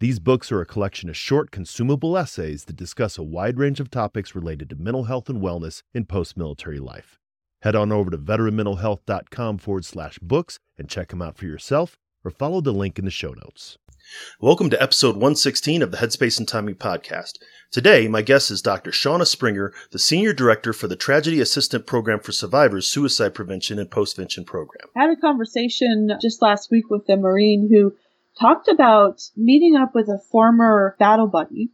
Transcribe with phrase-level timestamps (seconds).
[0.00, 3.90] These books are a collection of short, consumable essays that discuss a wide range of
[3.90, 7.18] topics related to mental health and wellness in post military life.
[7.62, 12.30] Head on over to veteranmentalhealth.com forward slash books and check them out for yourself or
[12.30, 13.76] follow the link in the show notes.
[14.40, 17.32] Welcome to episode 116 of the Headspace and Timing podcast.
[17.72, 18.92] Today, my guest is Dr.
[18.92, 23.90] Shauna Springer, the Senior Director for the Tragedy Assistance Program for Survivors Suicide Prevention and
[23.90, 24.86] Postvention Program.
[24.96, 27.94] I had a conversation just last week with a Marine who
[28.40, 31.70] talked about meeting up with a former battle buddy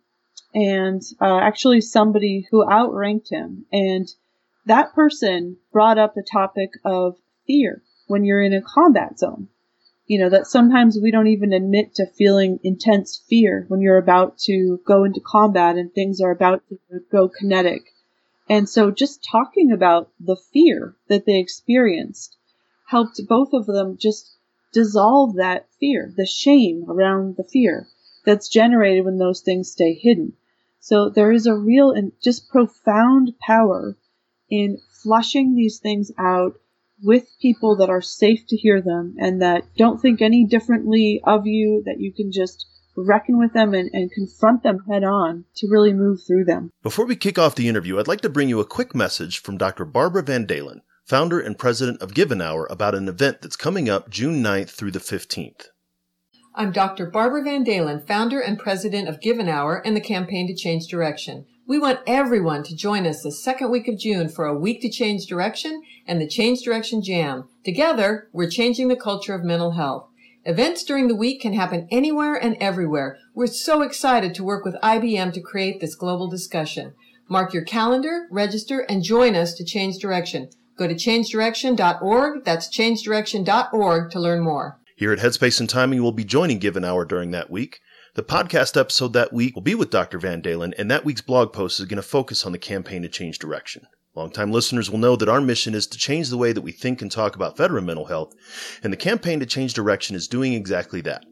[0.54, 3.66] and uh, actually somebody who outranked him.
[3.72, 4.08] And
[4.66, 9.48] that person brought up the topic of fear when you're in a combat zone.
[10.06, 14.38] You know, that sometimes we don't even admit to feeling intense fear when you're about
[14.40, 16.78] to go into combat and things are about to
[17.10, 17.82] go kinetic.
[18.48, 22.36] And so just talking about the fear that they experienced
[22.86, 24.33] helped both of them just
[24.74, 27.88] dissolve that fear, the shame around the fear
[28.26, 30.34] that's generated when those things stay hidden.
[30.80, 33.96] So there is a real and just profound power
[34.50, 36.58] in flushing these things out
[37.02, 41.46] with people that are safe to hear them and that don't think any differently of
[41.46, 42.66] you, that you can just
[42.96, 46.70] reckon with them and, and confront them head on to really move through them.
[46.82, 49.58] Before we kick off the interview, I'd like to bring you a quick message from
[49.58, 49.84] Dr.
[49.84, 53.90] Barbara Van Dalen founder and president of Give an Hour, about an event that's coming
[53.90, 55.66] up June 9th through the 15th.
[56.54, 57.10] I'm Dr.
[57.10, 60.86] Barbara Van Dalen, founder and president of Give an Hour and the Campaign to Change
[60.86, 61.44] Direction.
[61.66, 64.90] We want everyone to join us the second week of June for a week to
[64.90, 67.48] change direction and the Change Direction Jam.
[67.64, 70.08] Together, we're changing the culture of mental health.
[70.46, 73.18] Events during the week can happen anywhere and everywhere.
[73.34, 76.94] We're so excited to work with IBM to create this global discussion.
[77.28, 80.48] Mark your calendar, register, and join us to change direction.
[80.76, 82.44] Go to changedirection.org.
[82.44, 84.80] That's changedirection.org to learn more.
[84.96, 87.80] Here at Headspace and Timing, we'll be joining Give an Hour during that week.
[88.14, 90.18] The podcast episode that week will be with Dr.
[90.18, 93.08] Van Dalen, and that week's blog post is going to focus on the campaign to
[93.08, 93.88] change direction.
[94.14, 97.02] Longtime listeners will know that our mission is to change the way that we think
[97.02, 98.32] and talk about veteran mental health,
[98.84, 101.24] and the campaign to change direction is doing exactly that.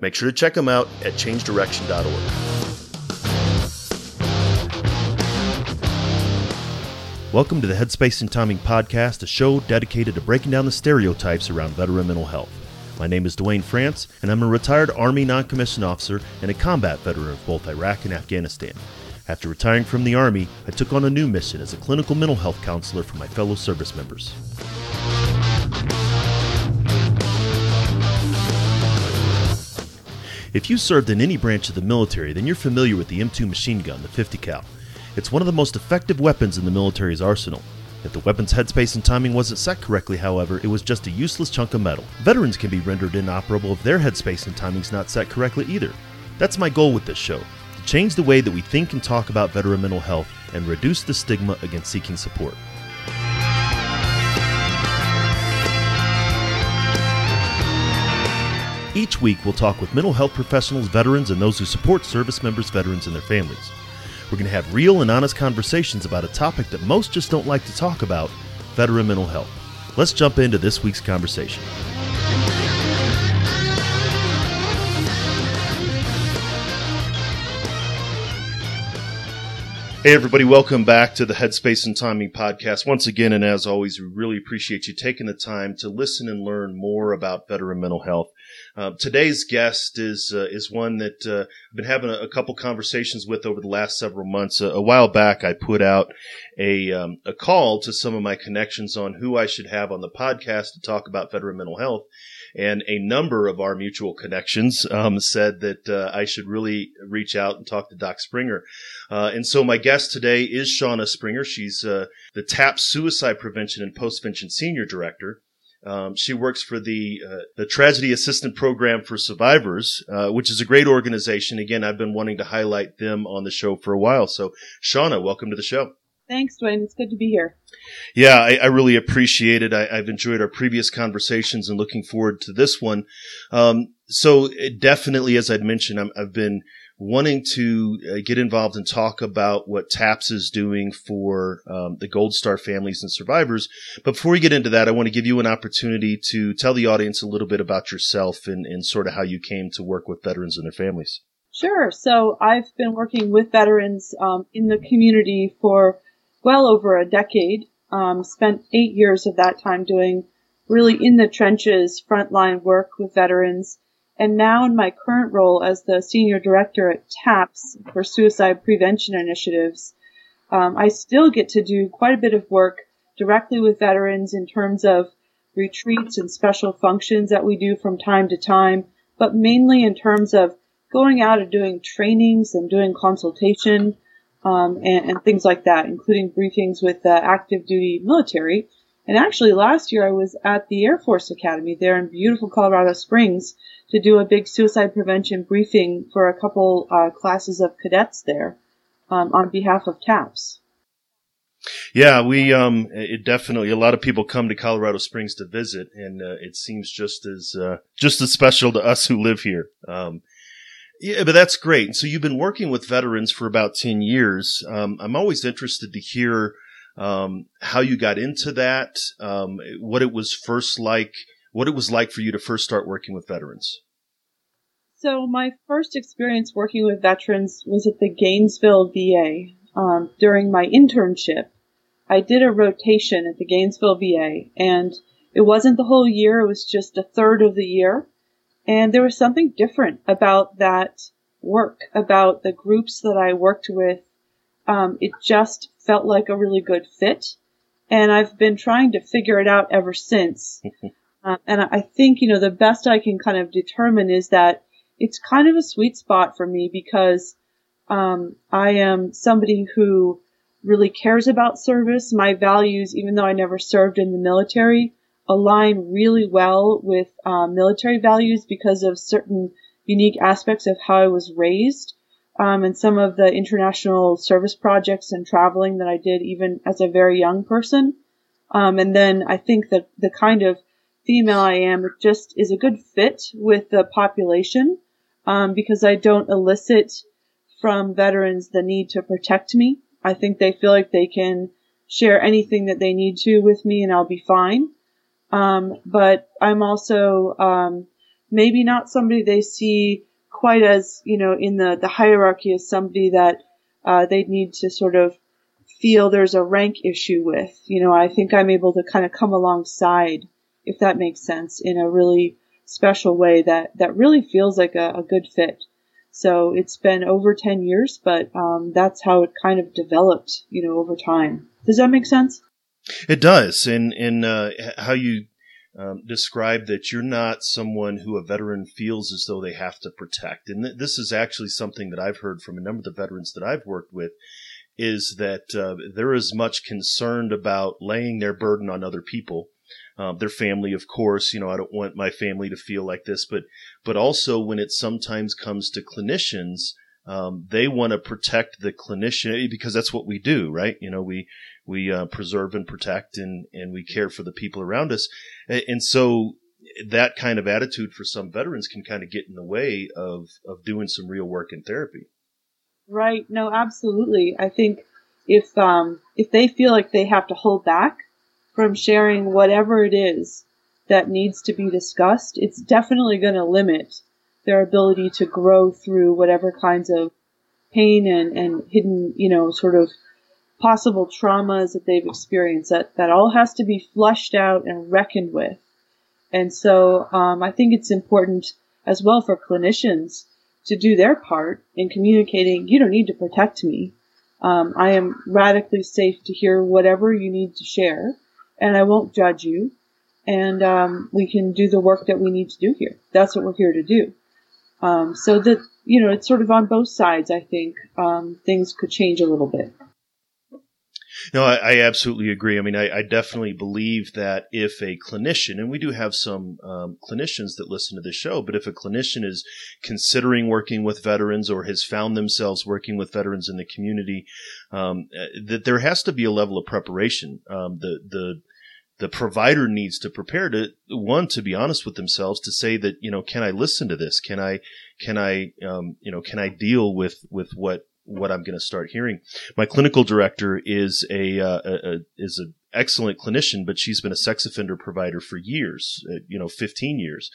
[0.00, 2.53] Make sure to check them out at changedirection.org.
[7.34, 11.50] Welcome to the Headspace and Timing Podcast, a show dedicated to breaking down the stereotypes
[11.50, 12.48] around veteran mental health.
[12.96, 16.54] My name is Duane France, and I'm a retired Army non commissioned officer and a
[16.54, 18.74] combat veteran of both Iraq and Afghanistan.
[19.26, 22.36] After retiring from the Army, I took on a new mission as a clinical mental
[22.36, 24.32] health counselor for my fellow service members.
[30.52, 33.48] If you served in any branch of the military, then you're familiar with the M2
[33.48, 34.64] machine gun, the 50 cal.
[35.16, 37.62] It's one of the most effective weapons in the military's arsenal.
[38.02, 41.50] If the weapon's headspace and timing wasn't set correctly, however, it was just a useless
[41.50, 42.02] chunk of metal.
[42.22, 45.92] Veterans can be rendered inoperable if their headspace and timing's not set correctly either.
[46.38, 49.30] That's my goal with this show to change the way that we think and talk
[49.30, 52.54] about veteran mental health and reduce the stigma against seeking support.
[58.96, 62.70] Each week, we'll talk with mental health professionals, veterans, and those who support service members,
[62.70, 63.70] veterans, and their families.
[64.30, 67.46] We're going to have real and honest conversations about a topic that most just don't
[67.46, 68.30] like to talk about
[68.74, 69.50] veteran mental health.
[69.98, 71.62] Let's jump into this week's conversation.
[80.02, 82.86] Hey, everybody, welcome back to the Headspace and Timing podcast.
[82.86, 86.42] Once again, and as always, we really appreciate you taking the time to listen and
[86.42, 88.28] learn more about veteran mental health.
[88.76, 92.56] Uh, today's guest is uh, is one that uh, I've been having a, a, couple
[92.56, 94.60] conversations with over the last several months.
[94.60, 96.12] a while back, I put out
[96.58, 100.00] a um, a call to some of my connections on who I should have on
[100.00, 102.02] the podcast to talk about federal mental health.
[102.56, 107.36] And a number of our mutual connections um, said that uh, I should really reach
[107.36, 108.64] out and talk to Doc Springer.
[109.08, 111.44] Uh, and so my guest today is Shauna Springer.
[111.44, 112.08] She's the
[112.48, 115.42] TAP Suicide Prevention and Postvention Senior Director.
[115.86, 120.60] Um, she works for the uh, the Tragedy Assistance Program for Survivors, uh, which is
[120.60, 121.58] a great organization.
[121.58, 124.26] Again, I've been wanting to highlight them on the show for a while.
[124.26, 124.52] So,
[124.82, 125.92] Shauna, welcome to the show.
[126.28, 126.82] Thanks, Duane.
[126.82, 127.58] It's good to be here.
[128.14, 129.74] Yeah, I, I really appreciate it.
[129.74, 133.04] I, have enjoyed our previous conversations and looking forward to this one.
[133.50, 134.48] Um, so,
[134.78, 136.62] definitely, as I'd mentioned, i have been
[136.96, 142.08] wanting to uh, get involved and talk about what TAPS is doing for um, the
[142.08, 143.68] Gold Star families and survivors.
[144.04, 146.74] But before we get into that, I want to give you an opportunity to tell
[146.74, 149.82] the audience a little bit about yourself and, and sort of how you came to
[149.82, 151.20] work with veterans and their families.
[151.52, 151.90] Sure.
[151.90, 156.00] So I've been working with veterans um, in the community for
[156.42, 157.66] well over a decade.
[157.92, 160.24] Um, spent eight years of that time doing
[160.68, 163.78] really in the trenches, frontline work with veterans.
[164.16, 169.14] And now in my current role as the senior director at TAPS for suicide prevention
[169.14, 169.94] initiatives,
[170.50, 172.78] um, I still get to do quite a bit of work
[173.18, 175.10] directly with veterans in terms of
[175.56, 178.84] retreats and special functions that we do from time to time,
[179.18, 180.56] but mainly in terms of
[180.92, 183.96] going out and doing trainings and doing consultation
[184.44, 188.68] um, and, and, things like that, including briefings with the active duty military.
[189.08, 192.92] And actually, last year I was at the Air Force Academy there in beautiful Colorado
[192.92, 193.54] Springs
[193.94, 198.58] to do a big suicide prevention briefing for a couple uh, classes of cadets there
[199.08, 200.58] um, on behalf of TAPS.
[201.94, 205.88] Yeah, we um, it definitely a lot of people come to Colorado Springs to visit,
[205.94, 209.68] and uh, it seems just as uh, just as special to us who live here.
[209.86, 210.22] Um,
[211.00, 211.94] yeah, but that's great.
[211.94, 214.62] So you've been working with veterans for about ten years.
[214.68, 216.54] Um, I'm always interested to hear
[216.98, 221.14] um, how you got into that, um, what it was first like,
[221.52, 223.80] what it was like for you to first start working with veterans.
[225.04, 229.48] So my first experience working with veterans was at the Gainesville VA.
[229.76, 231.48] Um, during my internship,
[232.08, 234.94] I did a rotation at the Gainesville VA, and
[235.34, 238.06] it wasn't the whole year; it was just a third of the year.
[238.66, 241.02] And there was something different about that
[241.42, 244.00] work, about the groups that I worked with.
[244.66, 247.26] Um, it just felt like a really good fit.
[247.90, 250.62] And I've been trying to figure it out ever since.
[251.22, 254.64] uh, and I think, you know, the best I can kind of determine is that
[254.98, 257.36] it's kind of a sweet spot for me because
[257.88, 260.20] um, I am somebody who
[260.62, 262.12] really cares about service.
[262.12, 264.94] My values, even though I never served in the military,
[265.28, 269.52] align really well with uh, military values because of certain
[269.84, 271.94] unique aspects of how I was raised
[272.38, 276.80] um, and some of the international service projects and traveling that I did even as
[276.80, 277.94] a very young person.
[278.50, 280.58] Um, and then I think that the kind of
[281.06, 284.78] female I am, just is a good fit with the population
[285.26, 286.92] um, because I don't elicit
[287.60, 289.78] from veterans the need to protect me.
[290.02, 291.50] I think they feel like they can
[291.86, 294.68] share anything that they need to with me and I'll be fine.
[295.30, 297.86] Um, but I'm also um,
[298.30, 303.10] maybe not somebody they see quite as you know in the the hierarchy as somebody
[303.10, 303.38] that
[303.84, 305.16] uh, they need to sort of
[305.80, 307.58] feel there's a rank issue with.
[307.66, 310.26] You know, I think I'm able to kind of come alongside,
[310.64, 314.90] if that makes sense, in a really special way that that really feels like a,
[314.96, 315.64] a good fit.
[316.10, 320.66] So it's been over 10 years, but um, that's how it kind of developed, you
[320.66, 321.48] know, over time.
[321.66, 322.40] Does that make sense?
[323.08, 325.26] It does, and and uh, how you
[325.78, 329.90] um, describe that you're not someone who a veteran feels as though they have to
[329.90, 333.02] protect, and th- this is actually something that I've heard from a number of the
[333.02, 334.12] veterans that I've worked with,
[334.76, 339.48] is that uh, they're as much concerned about laying their burden on other people.
[339.96, 343.04] Um, their family, of course, you know, I don't want my family to feel like
[343.04, 343.44] this, but,
[343.84, 346.72] but also when it sometimes comes to clinicians,
[347.06, 350.76] um, they want to protect the clinician because that's what we do, right?
[350.80, 351.28] You know, we
[351.66, 355.08] we uh, preserve and protect, and and we care for the people around us,
[355.48, 356.36] and, and so
[356.88, 360.28] that kind of attitude for some veterans can kind of get in the way of
[360.46, 362.06] of doing some real work in therapy.
[362.88, 363.26] Right.
[363.28, 364.34] No, absolutely.
[364.38, 364.80] I think
[365.26, 367.98] if um if they feel like they have to hold back
[368.54, 370.44] from sharing whatever it is
[370.88, 374.00] that needs to be discussed, it's definitely going to limit
[374.44, 377.10] their ability to grow through whatever kinds of
[377.72, 379.90] pain and, and hidden, you know, sort of
[380.60, 382.70] possible traumas that they've experienced.
[382.70, 385.58] That, that all has to be flushed out and reckoned with.
[386.32, 388.52] And so, um, I think it's important
[388.86, 390.24] as well for clinicians
[390.66, 393.92] to do their part in communicating, you don't need to protect me.
[394.40, 398.14] Um, I am radically safe to hear whatever you need to share,
[398.58, 399.72] and I won't judge you.
[400.26, 402.96] And um, we can do the work that we need to do here.
[403.12, 404.14] That's what we're here to do.
[404.80, 408.72] Um, so that, you know, it's sort of on both sides, I think, um, things
[408.72, 409.72] could change a little bit.
[411.32, 412.58] No, I, I absolutely agree.
[412.58, 416.58] I mean, I, I, definitely believe that if a clinician, and we do have some
[416.62, 419.44] um, clinicians that listen to this show, but if a clinician is
[419.82, 424.26] considering working with veterans or has found themselves working with veterans in the community,
[424.72, 425.08] um,
[425.46, 427.40] that there has to be a level of preparation.
[427.48, 428.42] Um, the the
[428.98, 432.94] the provider needs to prepare to one to be honest with themselves to say that
[433.00, 434.60] you know can I listen to this can I
[435.00, 438.60] can I um, you know can I deal with with what what I'm going to
[438.60, 439.20] start hearing.
[439.56, 444.12] My clinical director is a, uh, a, a is an excellent clinician, but she's been
[444.12, 447.30] a sex offender provider for years, uh, you know, 15 years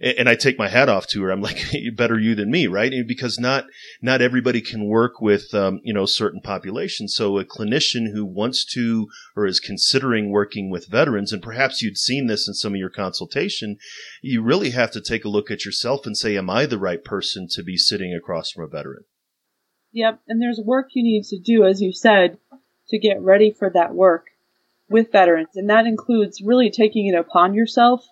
[0.00, 1.30] and I take my hat off to her.
[1.30, 1.58] I'm like,
[1.96, 2.92] better you than me, right?
[3.06, 3.66] Because not
[4.02, 7.14] not everybody can work with um, you know certain populations.
[7.14, 11.98] So a clinician who wants to or is considering working with veterans, and perhaps you'd
[11.98, 13.76] seen this in some of your consultation,
[14.22, 17.02] you really have to take a look at yourself and say, am I the right
[17.02, 19.04] person to be sitting across from a veteran?
[19.94, 22.38] Yep, and there's work you need to do, as you said,
[22.88, 24.26] to get ready for that work
[24.90, 28.04] with veterans, and that includes really taking it upon yourself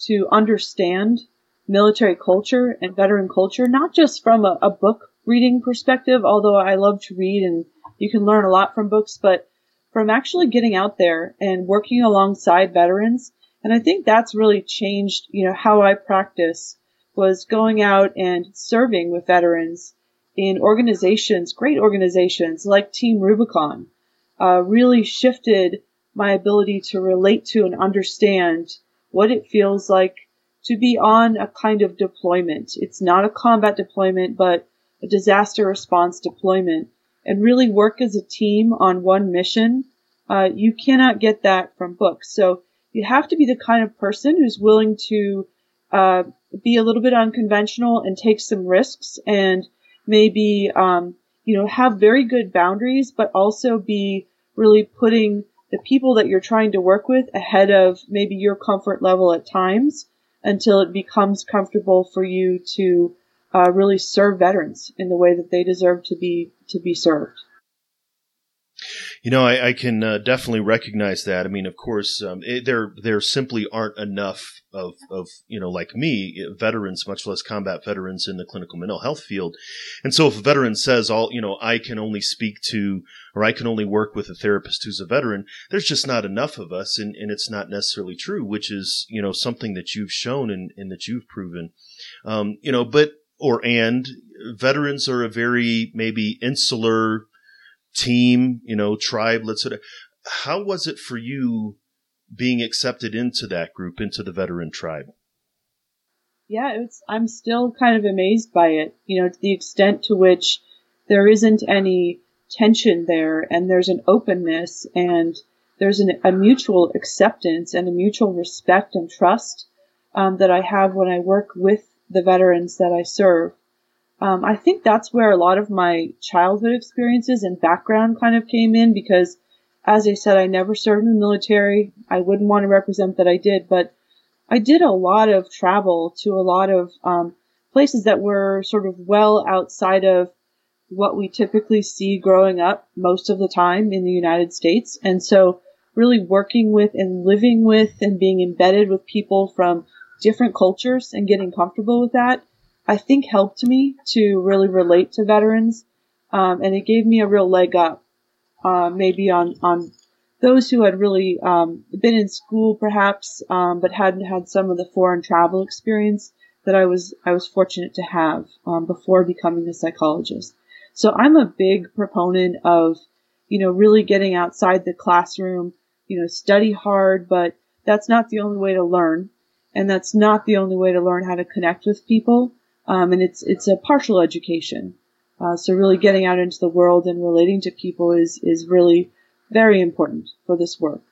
[0.00, 1.20] to understand
[1.66, 6.74] military culture and veteran culture, not just from a, a, book reading perspective, although I
[6.74, 7.64] love to read and
[7.96, 9.48] you can learn a lot from books, but
[9.90, 13.32] from actually getting out there and working alongside veterans.
[13.64, 16.76] And I think that's really changed, you know, how I practice
[17.14, 19.94] was going out and serving with veterans
[20.36, 23.86] in organizations, great organizations like Team Rubicon,
[24.40, 25.82] uh, really shifted
[26.14, 28.68] my ability to relate to and understand
[29.10, 30.16] what it feels like
[30.64, 32.72] to be on a kind of deployment.
[32.76, 34.68] It's not a combat deployment, but
[35.02, 36.88] a disaster response deployment
[37.24, 39.84] and really work as a team on one mission.
[40.28, 42.32] Uh, you cannot get that from books.
[42.34, 42.62] So
[42.92, 45.46] you have to be the kind of person who's willing to
[45.90, 46.22] uh,
[46.62, 49.64] be a little bit unconventional and take some risks and
[50.06, 56.14] maybe um, you know have very good boundaries, but also be really putting the people
[56.14, 60.06] that you're trying to work with ahead of maybe your comfort level at times
[60.44, 63.16] until it becomes comfortable for you to
[63.54, 67.38] uh, really serve veterans in the way that they deserve to be to be served.
[69.22, 71.46] You know, I, I can uh, definitely recognize that.
[71.46, 75.70] I mean, of course, um, it, there there simply aren't enough of of you know
[75.70, 79.54] like me veterans, much less combat veterans in the clinical mental health field.
[80.02, 83.02] And so, if a veteran says, "All you know, I can only speak to
[83.32, 86.58] or I can only work with a therapist who's a veteran," there's just not enough
[86.58, 88.44] of us, and, and it's not necessarily true.
[88.44, 91.70] Which is you know something that you've shown and, and that you've proven.
[92.24, 94.08] Um, you know, but or and
[94.56, 97.26] veterans are a very maybe insular
[97.94, 99.78] team, you know, tribe, let's say.
[100.44, 101.76] How was it for you
[102.34, 105.06] being accepted into that group, into the veteran tribe?
[106.48, 110.14] Yeah, it's, I'm still kind of amazed by it, you know, to the extent to
[110.14, 110.60] which
[111.08, 112.20] there isn't any
[112.50, 115.34] tension there and there's an openness and
[115.78, 119.66] there's an, a mutual acceptance and a mutual respect and trust
[120.14, 123.52] um, that I have when I work with the veterans that I serve.
[124.22, 128.46] Um, I think that's where a lot of my childhood experiences and background kind of
[128.46, 129.36] came in because,
[129.84, 131.90] as I said, I never served in the military.
[132.08, 133.96] I wouldn't want to represent that I did, but
[134.48, 137.34] I did a lot of travel to a lot of um,
[137.72, 140.30] places that were sort of well outside of
[140.88, 144.96] what we typically see growing up most of the time in the United States.
[145.02, 145.62] And so
[145.96, 149.84] really working with and living with and being embedded with people from
[150.20, 152.44] different cultures and getting comfortable with that
[152.86, 155.84] I think helped me to really relate to veterans,
[156.32, 158.04] um, and it gave me a real leg up,
[158.64, 159.92] uh, maybe on on
[160.40, 164.76] those who had really um, been in school perhaps, um, but hadn't had some of
[164.76, 166.32] the foreign travel experience
[166.64, 170.54] that I was I was fortunate to have um, before becoming a psychologist.
[170.94, 172.98] So I'm a big proponent of
[173.48, 175.72] you know really getting outside the classroom,
[176.08, 179.30] you know study hard, but that's not the only way to learn,
[179.74, 182.52] and that's not the only way to learn how to connect with people.
[182.86, 184.94] Um, and it's it's a partial education.
[185.40, 189.10] Uh, so really getting out into the world and relating to people is is really
[189.50, 191.02] very important for this work.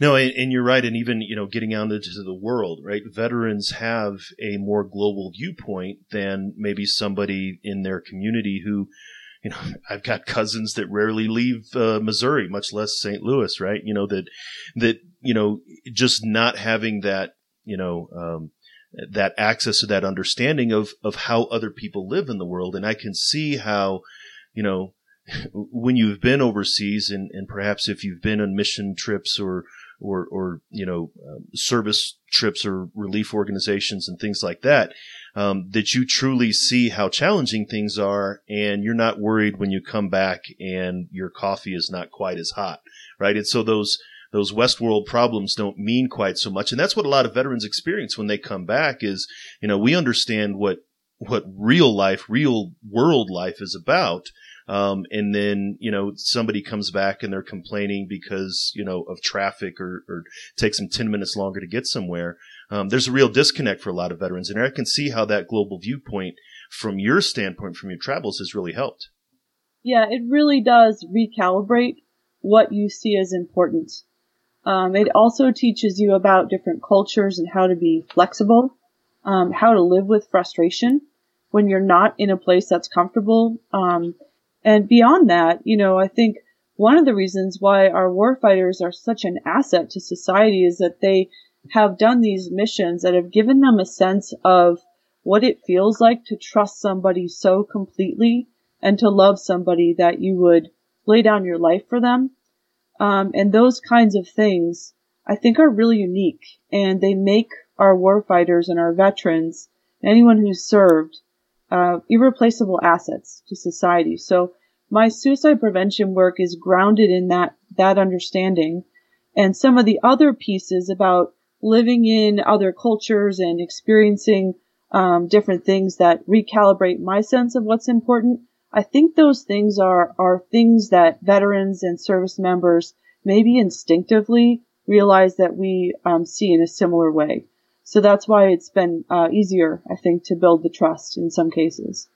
[0.00, 0.84] No, and, and, you're right.
[0.84, 3.02] And even, you know, getting out into the world, right?
[3.06, 8.88] Veterans have a more global viewpoint than maybe somebody in their community who,
[9.42, 9.56] you know,
[9.90, 13.22] I've got cousins that rarely leave uh, Missouri, much less St.
[13.22, 13.80] Louis, right?
[13.84, 14.24] You know, that,
[14.76, 15.60] that, you know,
[15.92, 17.32] just not having that,
[17.64, 18.50] you know, um,
[19.10, 22.74] that access to that understanding of of how other people live in the world.
[22.74, 24.00] And i can see how
[24.54, 24.94] you know
[25.52, 29.64] when you've been overseas and, and perhaps if you've been on mission trips or
[30.00, 34.92] or or you know um, service trips or relief organizations and things like that
[35.34, 39.80] um, that you truly see how challenging things are and you're not worried when you
[39.82, 42.80] come back and your coffee is not quite as hot
[43.18, 43.36] right?
[43.36, 43.98] And so those
[44.36, 46.70] those First World problems don't mean quite so much.
[46.70, 49.26] And that's what a lot of veterans experience when they come back is,
[49.62, 50.80] you know, we understand what,
[51.16, 54.26] what real life, real world life is about.
[54.68, 59.22] Um, and then, you know, somebody comes back and they're complaining because, you know, of
[59.22, 60.24] traffic or, or
[60.58, 62.36] takes them 10 minutes longer to get somewhere.
[62.70, 64.50] Um, there's a real disconnect for a lot of veterans.
[64.50, 66.34] And I can see how that global viewpoint
[66.70, 69.08] from your standpoint, from your travels has really helped.
[69.82, 72.02] Yeah, it really does recalibrate
[72.40, 73.92] what you see as important.
[74.66, 78.76] Um, it also teaches you about different cultures and how to be flexible,
[79.24, 81.02] um, how to live with frustration
[81.52, 83.58] when you're not in a place that's comfortable.
[83.72, 84.16] Um,
[84.64, 86.38] and beyond that, you know, I think
[86.74, 91.00] one of the reasons why our warfighters are such an asset to society is that
[91.00, 91.30] they
[91.70, 94.80] have done these missions that have given them a sense of
[95.22, 98.48] what it feels like to trust somebody so completely
[98.82, 100.70] and to love somebody that you would
[101.06, 102.30] lay down your life for them.
[102.98, 104.94] Um, and those kinds of things
[105.26, 109.68] I think are really unique and they make our warfighters and our veterans,
[110.02, 111.16] and anyone who's served,
[111.70, 114.16] uh, irreplaceable assets to society.
[114.16, 114.52] So
[114.90, 118.84] my suicide prevention work is grounded in that, that understanding.
[119.36, 124.54] And some of the other pieces about living in other cultures and experiencing
[124.92, 128.40] um, different things that recalibrate my sense of what's important
[128.76, 132.92] I think those things are, are things that veterans and service members
[133.24, 137.46] maybe instinctively realize that we um, see in a similar way.
[137.84, 141.50] So that's why it's been uh, easier, I think, to build the trust in some
[141.50, 142.10] cases.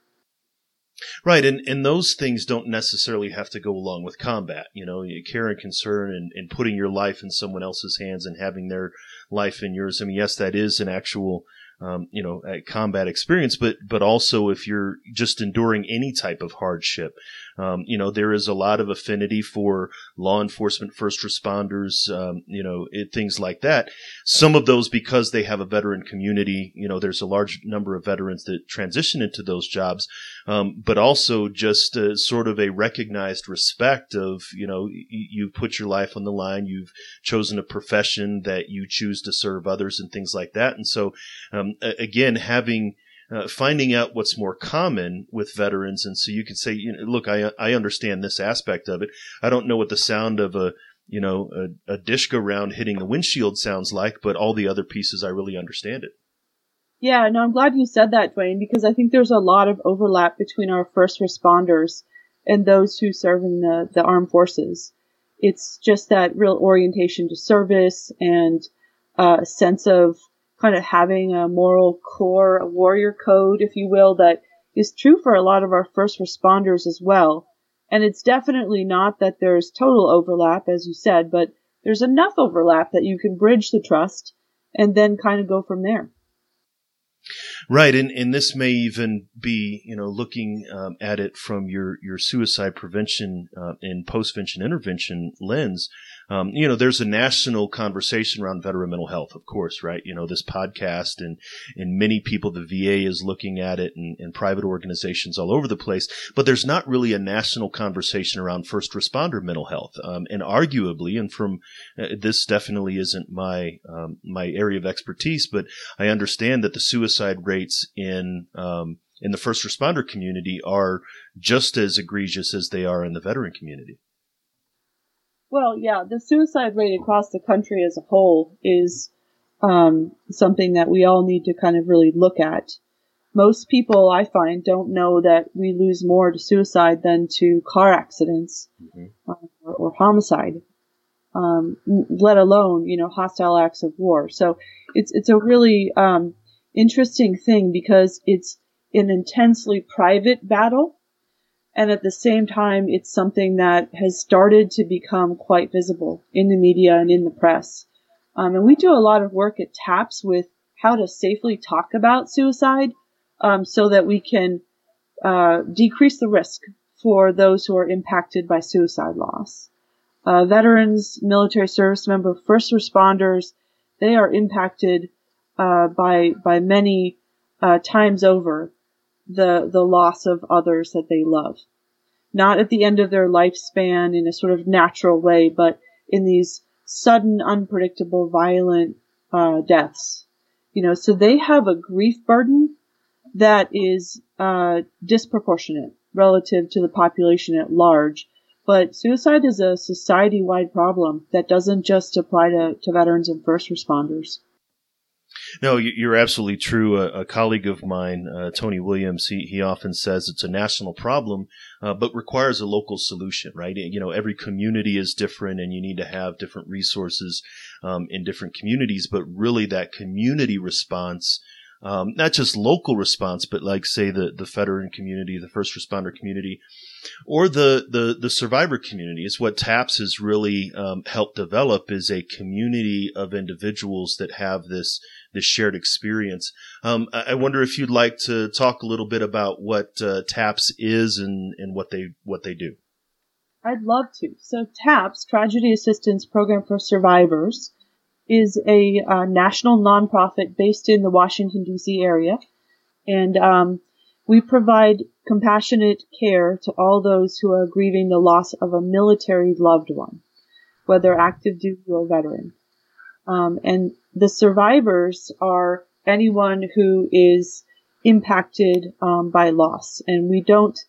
[1.25, 4.67] Right, and, and those things don't necessarily have to go along with combat.
[4.73, 8.37] You know, care and concern and, and putting your life in someone else's hands and
[8.39, 8.91] having their
[9.31, 9.99] life in yours.
[9.99, 11.43] I mean, yes, that is an actual
[11.81, 16.53] um, you know, combat experience, but but also if you're just enduring any type of
[16.53, 17.13] hardship,
[17.57, 22.43] um, you know, there is a lot of affinity for law enforcement, first responders, um,
[22.47, 23.89] you know, it, things like that.
[24.25, 27.95] Some of those because they have a veteran community, you know, there's a large number
[27.95, 30.07] of veterans that transition into those jobs,
[30.47, 35.53] um, but also just uh, sort of a recognized respect of, you know, y- you've
[35.53, 36.91] put your life on the line, you've
[37.21, 40.75] chosen a profession that you choose to serve others and things like that.
[40.75, 41.13] And so,
[41.51, 42.95] um, again, having
[43.31, 47.03] uh, finding out what's more common with veterans, and so you can say, you know,
[47.03, 49.09] look, I I understand this aspect of it.
[49.41, 50.73] I don't know what the sound of a
[51.07, 51.49] you know
[51.87, 55.29] a, a DShK round hitting the windshield sounds like, but all the other pieces I
[55.29, 56.11] really understand it.
[56.99, 59.81] Yeah, no, I'm glad you said that, Duane, because I think there's a lot of
[59.83, 62.03] overlap between our first responders
[62.45, 64.93] and those who serve in the, the armed forces.
[65.39, 68.61] It's just that real orientation to service and
[69.17, 70.17] uh, a sense of
[70.61, 74.41] kind of having a moral core, a warrior code, if you will, that
[74.75, 77.47] is true for a lot of our first responders as well.
[77.89, 81.49] And it's definitely not that there's total overlap, as you said, but
[81.83, 84.33] there's enough overlap that you can bridge the trust
[84.73, 86.09] and then kind of go from there.
[87.73, 91.99] Right, and and this may even be you know looking um, at it from your
[92.03, 95.87] your suicide prevention uh, and postvention intervention lens.
[96.31, 100.01] Um, you know, there's a national conversation around veteran mental health, of course, right?
[100.05, 101.37] You know, this podcast and
[101.75, 105.67] and many people, the VA is looking at it, and, and private organizations all over
[105.67, 106.07] the place.
[106.35, 111.19] But there's not really a national conversation around first responder mental health, um, and arguably,
[111.19, 111.59] and from
[111.97, 115.65] uh, this definitely isn't my um, my area of expertise, but
[115.99, 121.01] I understand that the suicide rates in um, in the first responder community are
[121.37, 123.99] just as egregious as they are in the veteran community.
[125.49, 129.11] Well, yeah, the suicide rate across the country as a whole is
[129.61, 132.71] um, something that we all need to kind of really look at.
[133.33, 137.93] Most people, I find, don't know that we lose more to suicide than to car
[137.93, 139.31] accidents mm-hmm.
[139.31, 140.61] uh, or, or, homicide,
[141.33, 141.77] um,
[142.09, 144.27] let alone you know hostile acts of war.
[144.29, 144.57] So
[144.95, 146.33] it's it's a really um,
[146.75, 148.57] interesting thing because it's
[148.93, 150.97] an intensely private battle.
[151.75, 156.49] And at the same time, it's something that has started to become quite visible in
[156.49, 157.85] the media and in the press.
[158.35, 160.47] Um, and we do a lot of work at TAPS with
[160.81, 162.91] how to safely talk about suicide
[163.39, 164.61] um, so that we can
[165.23, 166.61] uh, decrease the risk
[167.01, 169.69] for those who are impacted by suicide loss.
[170.25, 173.53] Uh, veterans, military service members, first responders,
[173.99, 175.09] they are impacted
[175.61, 177.17] uh, by by many
[177.61, 178.73] uh, times over
[179.27, 181.57] the the loss of others that they love.
[182.33, 186.25] Not at the end of their lifespan in a sort of natural way, but in
[186.25, 188.97] these sudden, unpredictable, violent
[189.31, 190.25] uh, deaths.
[190.73, 192.75] You know, so they have a grief burden
[193.35, 198.27] that is uh, disproportionate relative to the population at large.
[198.65, 203.69] But suicide is a society-wide problem that doesn't just apply to, to veterans and first
[203.69, 204.39] responders.
[205.61, 206.97] No, you're absolutely true.
[206.97, 211.47] A, colleague of mine, uh, Tony Williams, he, he often says it's a national problem,
[211.81, 213.75] uh, but requires a local solution, right?
[213.75, 217.43] You know, every community is different and you need to have different resources
[217.83, 221.39] um, in different communities, but really that community response
[221.83, 226.13] um, not just local response, but like say the the veteran community, the first responder
[226.15, 226.59] community,
[227.25, 232.11] or the the the survivor community is what TAPS has really um, helped develop is
[232.11, 234.99] a community of individuals that have this
[235.33, 236.51] this shared experience.
[236.83, 240.73] Um, I wonder if you'd like to talk a little bit about what uh, TAPS
[240.77, 242.75] is and and what they what they do.
[243.63, 244.29] I'd love to.
[244.39, 247.73] So TAPS, Tragedy Assistance Program for Survivors,
[248.31, 252.01] is a uh, national nonprofit based in the Washington, D.C.
[252.01, 252.37] area.
[253.05, 253.81] And um,
[254.25, 259.53] we provide compassionate care to all those who are grieving the loss of a military
[259.59, 260.21] loved one,
[260.85, 262.53] whether active duty or veteran.
[263.27, 267.65] Um, and the survivors are anyone who is
[268.05, 270.79] impacted um, by loss, and we don't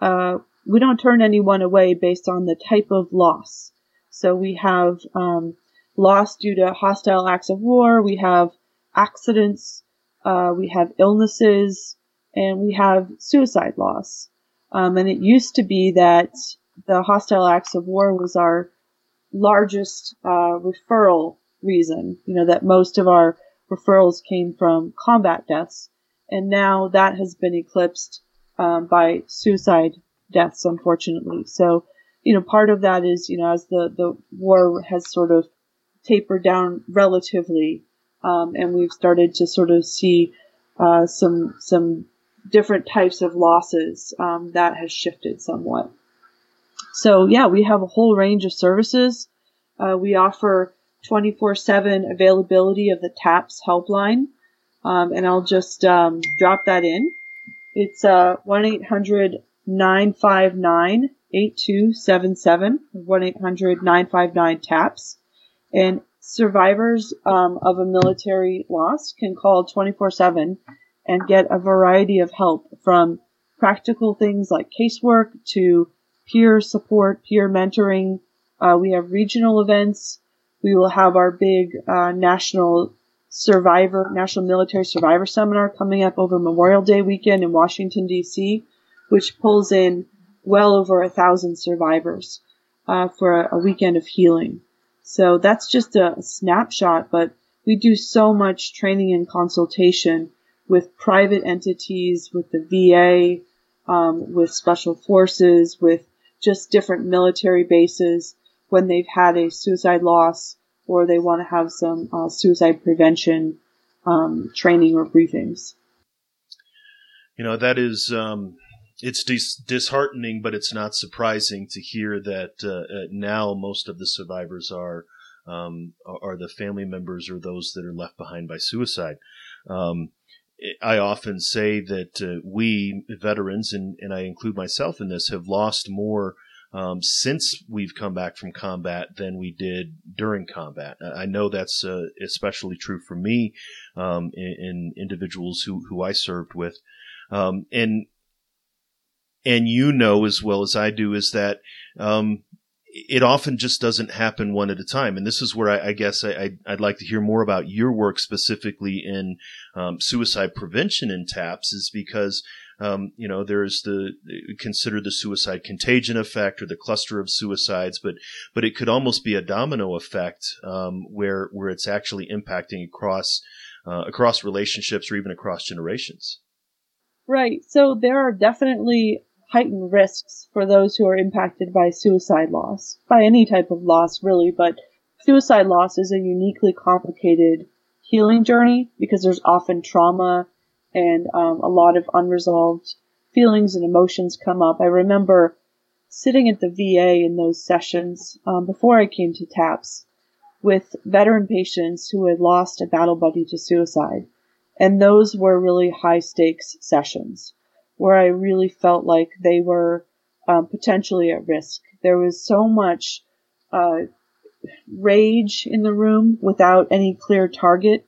[0.00, 3.72] uh, we don't turn anyone away based on the type of loss.
[4.10, 5.56] So we have um,
[5.96, 8.02] loss due to hostile acts of war.
[8.02, 8.50] We have
[8.94, 9.82] accidents.
[10.24, 11.96] Uh, we have illnesses
[12.34, 14.28] and we have suicide loss.
[14.72, 16.32] Um, and it used to be that
[16.86, 18.70] the hostile acts of war was our
[19.32, 22.18] largest uh, referral reason.
[22.24, 23.36] You know that most of our
[23.70, 25.90] referrals came from combat deaths,
[26.30, 28.22] and now that has been eclipsed
[28.58, 29.92] um, by suicide
[30.32, 31.44] deaths, unfortunately.
[31.44, 31.84] So,
[32.22, 35.46] you know, part of that is you know as the the war has sort of
[36.04, 37.82] tapered down relatively,
[38.22, 40.32] um, and we've started to sort of see
[40.78, 42.06] uh, some some
[42.48, 45.90] different types of losses um, that has shifted somewhat.
[46.92, 49.28] So yeah, we have a whole range of services.
[49.78, 50.74] Uh, we offer
[51.08, 54.26] 24/7 availability of the TAPS helpline,
[54.84, 57.12] um, and I'll just um, drop that in.
[57.74, 65.18] It's uh, 1 800 959 8277, 1 800 959 TAPS.
[65.74, 70.58] And survivors um, of a military loss can call 24 7
[71.06, 73.20] and get a variety of help from
[73.58, 75.90] practical things like casework to
[76.26, 78.20] peer support, peer mentoring.
[78.60, 80.20] Uh, we have regional events.
[80.62, 82.94] We will have our big uh, national
[83.28, 88.62] survivor, national military survivor seminar coming up over Memorial Day weekend in Washington D.C.,
[89.08, 90.06] which pulls in
[90.44, 92.40] well over a thousand survivors
[92.86, 94.60] uh, for a, a weekend of healing.
[95.04, 97.32] So that's just a snapshot, but
[97.66, 100.30] we do so much training and consultation
[100.66, 106.06] with private entities, with the VA, um, with special forces, with
[106.42, 108.34] just different military bases
[108.70, 113.58] when they've had a suicide loss or they want to have some uh, suicide prevention
[114.06, 115.74] um, training or briefings.
[117.36, 118.56] You know, that is, um,
[119.00, 123.98] it's dis- disheartening, but it's not surprising to hear that uh, uh, now most of
[123.98, 125.04] the survivors are
[125.46, 129.16] um, are the family members or those that are left behind by suicide.
[129.68, 130.10] Um,
[130.80, 135.46] I often say that uh, we veterans, and, and I include myself in this, have
[135.46, 136.36] lost more
[136.72, 140.96] um, since we've come back from combat than we did during combat.
[141.14, 143.52] I know that's uh, especially true for me
[143.96, 146.78] um, in, in, individuals who, who I served with.
[147.30, 148.06] Um, and
[149.44, 151.58] and you know as well as I do is that
[151.98, 152.42] um,
[152.94, 155.16] it often just doesn't happen one at a time.
[155.16, 157.92] And this is where I, I guess I, would like to hear more about your
[157.92, 159.36] work specifically in
[159.74, 162.44] um, suicide prevention in TAPS, is because
[162.80, 164.12] um, you know there's the
[164.60, 168.14] consider the suicide contagion effect or the cluster of suicides, but
[168.54, 173.40] but it could almost be a domino effect um, where where it's actually impacting across
[173.86, 176.40] uh, across relationships or even across generations.
[177.26, 177.60] Right.
[177.68, 183.22] So there are definitely heightened risks for those who are impacted by suicide loss, by
[183.22, 184.74] any type of loss really, but
[185.20, 187.64] suicide loss is a uniquely complicated
[188.00, 190.44] healing journey because there's often trauma
[190.92, 192.96] and um, a lot of unresolved
[193.32, 194.80] feelings and emotions come up.
[194.80, 195.56] I remember
[196.08, 200.04] sitting at the VA in those sessions um, before I came to TAPS
[200.62, 204.26] with veteran patients who had lost a battle buddy to suicide.
[204.80, 207.52] And those were really high stakes sessions
[207.96, 210.06] where I really felt like they were
[210.48, 211.80] um, potentially at risk.
[212.02, 213.22] There was so much
[213.72, 214.06] uh,
[214.92, 218.06] rage in the room without any clear target,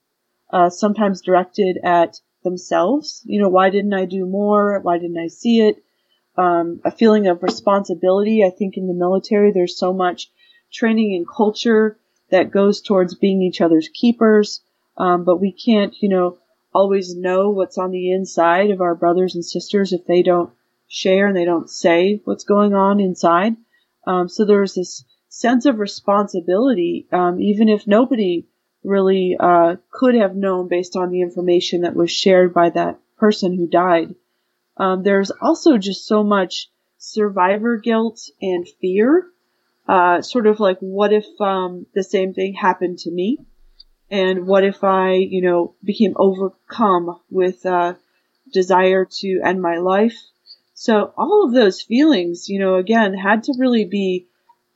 [0.52, 3.22] uh, sometimes directed at themselves.
[3.24, 4.80] You know, why didn't I do more?
[4.80, 5.82] Why didn't I see it?
[6.36, 8.44] Um, a feeling of responsibility.
[8.44, 10.30] I think in the military, there's so much
[10.72, 11.98] training and culture
[12.30, 14.60] that goes towards being each other's keepers.
[14.98, 16.38] Um, but we can't, you know,
[16.74, 20.50] always know what's on the inside of our brothers and sisters if they don't
[20.88, 23.56] share and they don't say what's going on inside.
[24.06, 28.46] Um, so there's this sense of responsibility, um, even if nobody
[28.84, 33.56] really uh, could have known based on the information that was shared by that person
[33.56, 34.14] who died.
[34.76, 39.26] Um, there's also just so much survivor guilt and fear.
[39.88, 43.38] Uh, sort of like, what if um, the same thing happened to me?
[44.10, 47.94] And what if I, you know, became overcome with uh,
[48.52, 50.16] desire to end my life?
[50.74, 54.26] So all of those feelings, you know, again, had to really be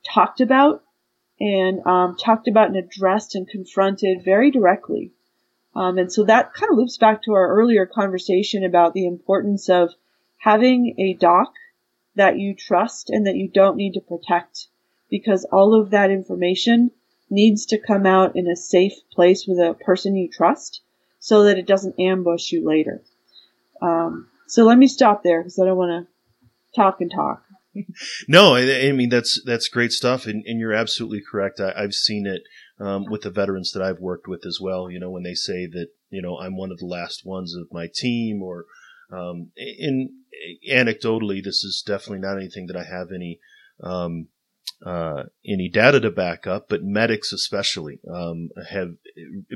[0.02, 0.82] talked about
[1.38, 5.12] and um, talked about and addressed and confronted very directly.
[5.74, 9.68] Um, and so that kind of loops back to our earlier conversation about the importance
[9.68, 9.90] of
[10.38, 11.52] having a doc
[12.16, 14.66] that you trust and that you don't need to protect
[15.08, 16.90] because all of that information
[17.30, 20.82] needs to come out in a safe place with a person you trust
[21.18, 23.02] so that it doesn't ambush you later.
[23.80, 27.42] Um, so let me stop there because I don't want to talk and talk.
[28.28, 31.60] no, I, I, mean that's that's great stuff, and, and you're absolutely correct.
[31.60, 32.42] I, have seen it
[32.84, 34.90] um, with the veterans that I've worked with as well.
[34.90, 37.68] You know, when they say that you know I'm one of the last ones of
[37.70, 38.64] my team, or
[39.12, 40.10] um, in
[40.68, 43.38] anecdotally, this is definitely not anything that I have any
[43.82, 44.26] um,
[44.84, 48.88] uh, any data to back up, but medics especially um, have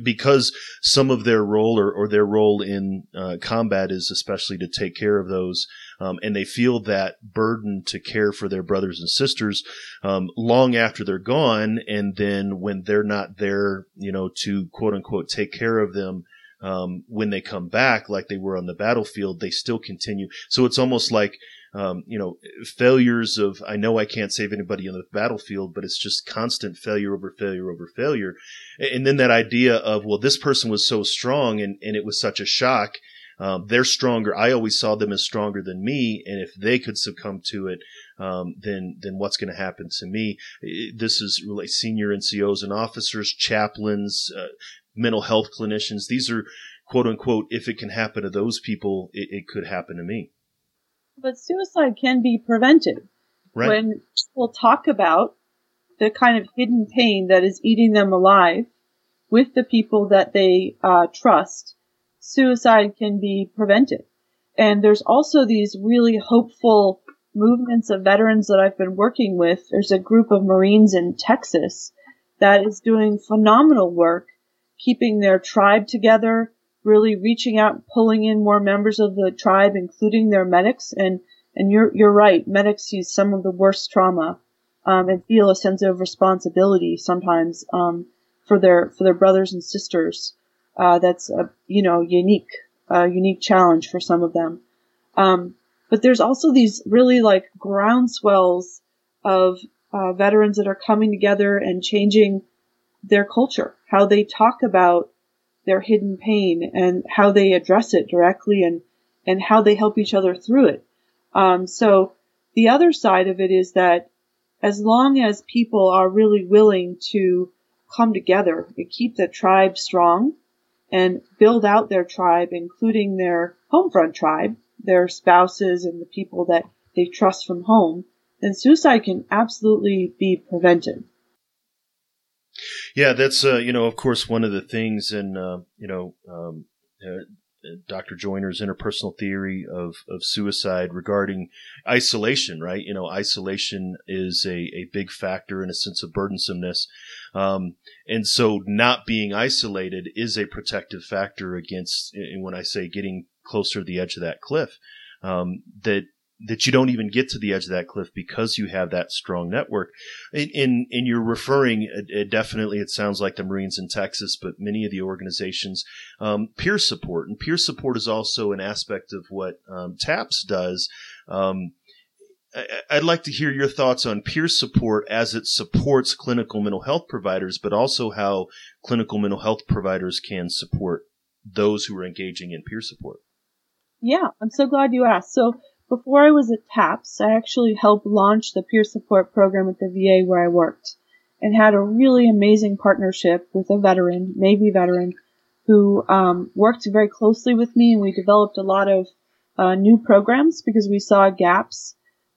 [0.02, 4.68] because some of their role or, or their role in uh, combat is especially to
[4.68, 5.66] take care of those,
[6.00, 9.62] um, and they feel that burden to care for their brothers and sisters
[10.02, 14.94] um, long after they're gone, and then when they're not there, you know, to quote
[14.94, 16.24] unquote take care of them.
[16.64, 20.28] Um, when they come back, like they were on the battlefield, they still continue.
[20.48, 21.36] So it's almost like
[21.74, 25.82] um, you know, failures of, I know I can't save anybody on the battlefield, but
[25.82, 28.36] it's just constant failure over failure over failure.
[28.78, 32.20] And then that idea of, well, this person was so strong and, and it was
[32.20, 32.98] such a shock.
[33.40, 34.36] Um, they're stronger.
[34.36, 36.22] I always saw them as stronger than me.
[36.24, 37.80] And if they could succumb to it,
[38.16, 40.38] um, then, then what's going to happen to me?
[40.94, 44.46] This is really senior NCOs and officers, chaplains, uh,
[44.94, 46.06] mental health clinicians.
[46.08, 46.44] These are
[46.86, 50.30] quote unquote, if it can happen to those people, it, it could happen to me.
[51.16, 53.08] But suicide can be prevented.
[53.54, 53.68] Right.
[53.68, 55.36] When people talk about
[55.98, 58.66] the kind of hidden pain that is eating them alive
[59.30, 61.76] with the people that they uh, trust,
[62.18, 64.04] suicide can be prevented.
[64.58, 67.00] And there's also these really hopeful
[67.34, 69.68] movements of veterans that I've been working with.
[69.70, 71.92] There's a group of Marines in Texas
[72.40, 74.26] that is doing phenomenal work
[74.78, 79.72] keeping their tribe together, really reaching out and pulling in more members of the tribe,
[79.74, 80.92] including their medics.
[80.96, 81.20] And,
[81.56, 82.46] and you're, you're right.
[82.46, 84.38] Medics see some of the worst trauma,
[84.84, 88.06] um, and feel a sense of responsibility sometimes, um,
[88.46, 90.34] for their, for their brothers and sisters.
[90.76, 92.50] Uh, that's a, you know, unique,
[92.90, 94.60] uh, unique challenge for some of them.
[95.16, 95.54] Um,
[95.88, 98.80] but there's also these really like groundswells
[99.24, 99.58] of,
[99.92, 102.42] uh, veterans that are coming together and changing
[103.06, 105.10] their culture, how they talk about
[105.66, 108.82] their hidden pain and how they address it directly and,
[109.26, 110.86] and how they help each other through it.
[111.32, 112.12] Um, so
[112.54, 114.10] the other side of it is that
[114.62, 117.52] as long as people are really willing to
[117.94, 120.32] come together and keep the tribe strong
[120.90, 126.46] and build out their tribe, including their home front tribe, their spouses and the people
[126.46, 126.64] that
[126.94, 128.04] they trust from home,
[128.40, 131.04] then suicide can absolutely be prevented.
[132.94, 136.14] Yeah, that's uh, you know, of course, one of the things in uh, you know
[136.30, 136.66] um,
[137.04, 137.24] uh,
[137.88, 138.14] Dr.
[138.14, 141.48] Joiner's interpersonal theory of of suicide regarding
[141.88, 142.60] isolation.
[142.60, 146.86] Right, you know, isolation is a a big factor in a sense of burdensomeness,
[147.34, 147.74] um,
[148.06, 152.14] and so not being isolated is a protective factor against.
[152.14, 154.78] And when I say getting closer to the edge of that cliff,
[155.20, 156.04] um, that
[156.46, 159.12] that you don't even get to the edge of that cliff because you have that
[159.12, 159.90] strong network.
[160.32, 164.54] In, in you're referring it, it definitely it sounds like the Marines in Texas, but
[164.58, 165.84] many of the organizations
[166.20, 170.88] um, peer support and peer support is also an aspect of what um, TAPS does.
[171.28, 171.72] Um,
[172.88, 177.08] I'd like to hear your thoughts on peer support as it supports clinical mental health
[177.08, 178.46] providers, but also how
[178.84, 181.02] clinical mental health providers can support
[181.44, 183.18] those who are engaging in peer support.
[184.00, 185.32] Yeah, I'm so glad you asked.
[185.32, 185.54] So
[185.96, 189.88] before I was at TAPS, I actually helped launch the peer support program at the
[189.88, 190.96] VA where I worked
[191.40, 195.12] and had a really amazing partnership with a veteran, Navy veteran,
[195.66, 199.06] who um, worked very closely with me and we developed a lot of
[199.56, 201.94] uh, new programs because we saw gaps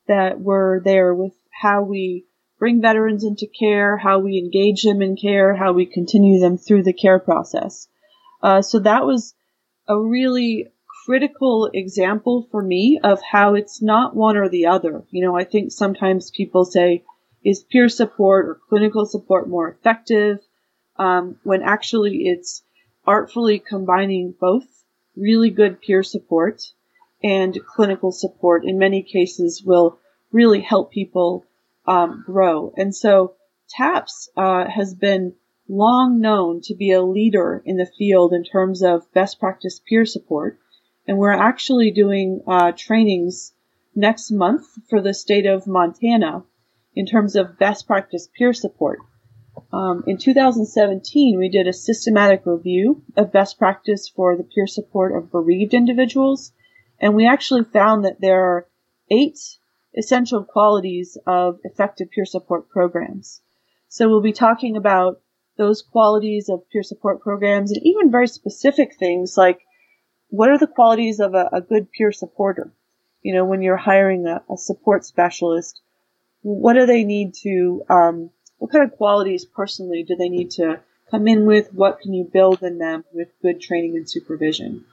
[0.07, 2.25] that were there with how we
[2.59, 6.83] bring veterans into care, how we engage them in care, how we continue them through
[6.83, 7.87] the care process.
[8.41, 9.33] Uh, so that was
[9.87, 10.67] a really
[11.07, 15.05] critical example for me of how it's not one or the other.
[15.09, 17.05] You know, I think sometimes people say,
[17.45, 20.39] is peer support or clinical support more effective?
[20.97, 22.61] Um, when actually it's
[23.05, 24.65] artfully combining both
[25.15, 26.61] really good peer support
[27.23, 29.99] and clinical support in many cases will
[30.33, 31.45] really help people
[31.87, 32.73] um, grow.
[32.75, 33.35] And so
[33.69, 35.35] TAPS uh, has been
[35.69, 40.05] long known to be a leader in the field in terms of best practice peer
[40.05, 40.59] support.
[41.07, 43.53] And we're actually doing uh, trainings
[43.95, 46.43] next month for the state of Montana
[46.95, 48.99] in terms of best practice peer support.
[49.71, 55.15] Um, in 2017, we did a systematic review of best practice for the peer support
[55.15, 56.51] of bereaved individuals,
[56.99, 58.67] and we actually found that there are
[59.09, 59.39] eight
[59.95, 63.41] essential qualities of effective peer support programs.
[63.89, 65.21] So we'll be talking about
[65.57, 69.59] those qualities of peer support programs and even very specific things like
[70.29, 72.71] what are the qualities of a, a good peer supporter?
[73.21, 75.81] You know, when you're hiring a, a support specialist,
[76.41, 80.79] what do they need to, um, what kind of qualities personally do they need to
[81.09, 81.73] come in with?
[81.73, 84.85] What can you build in them with good training and supervision?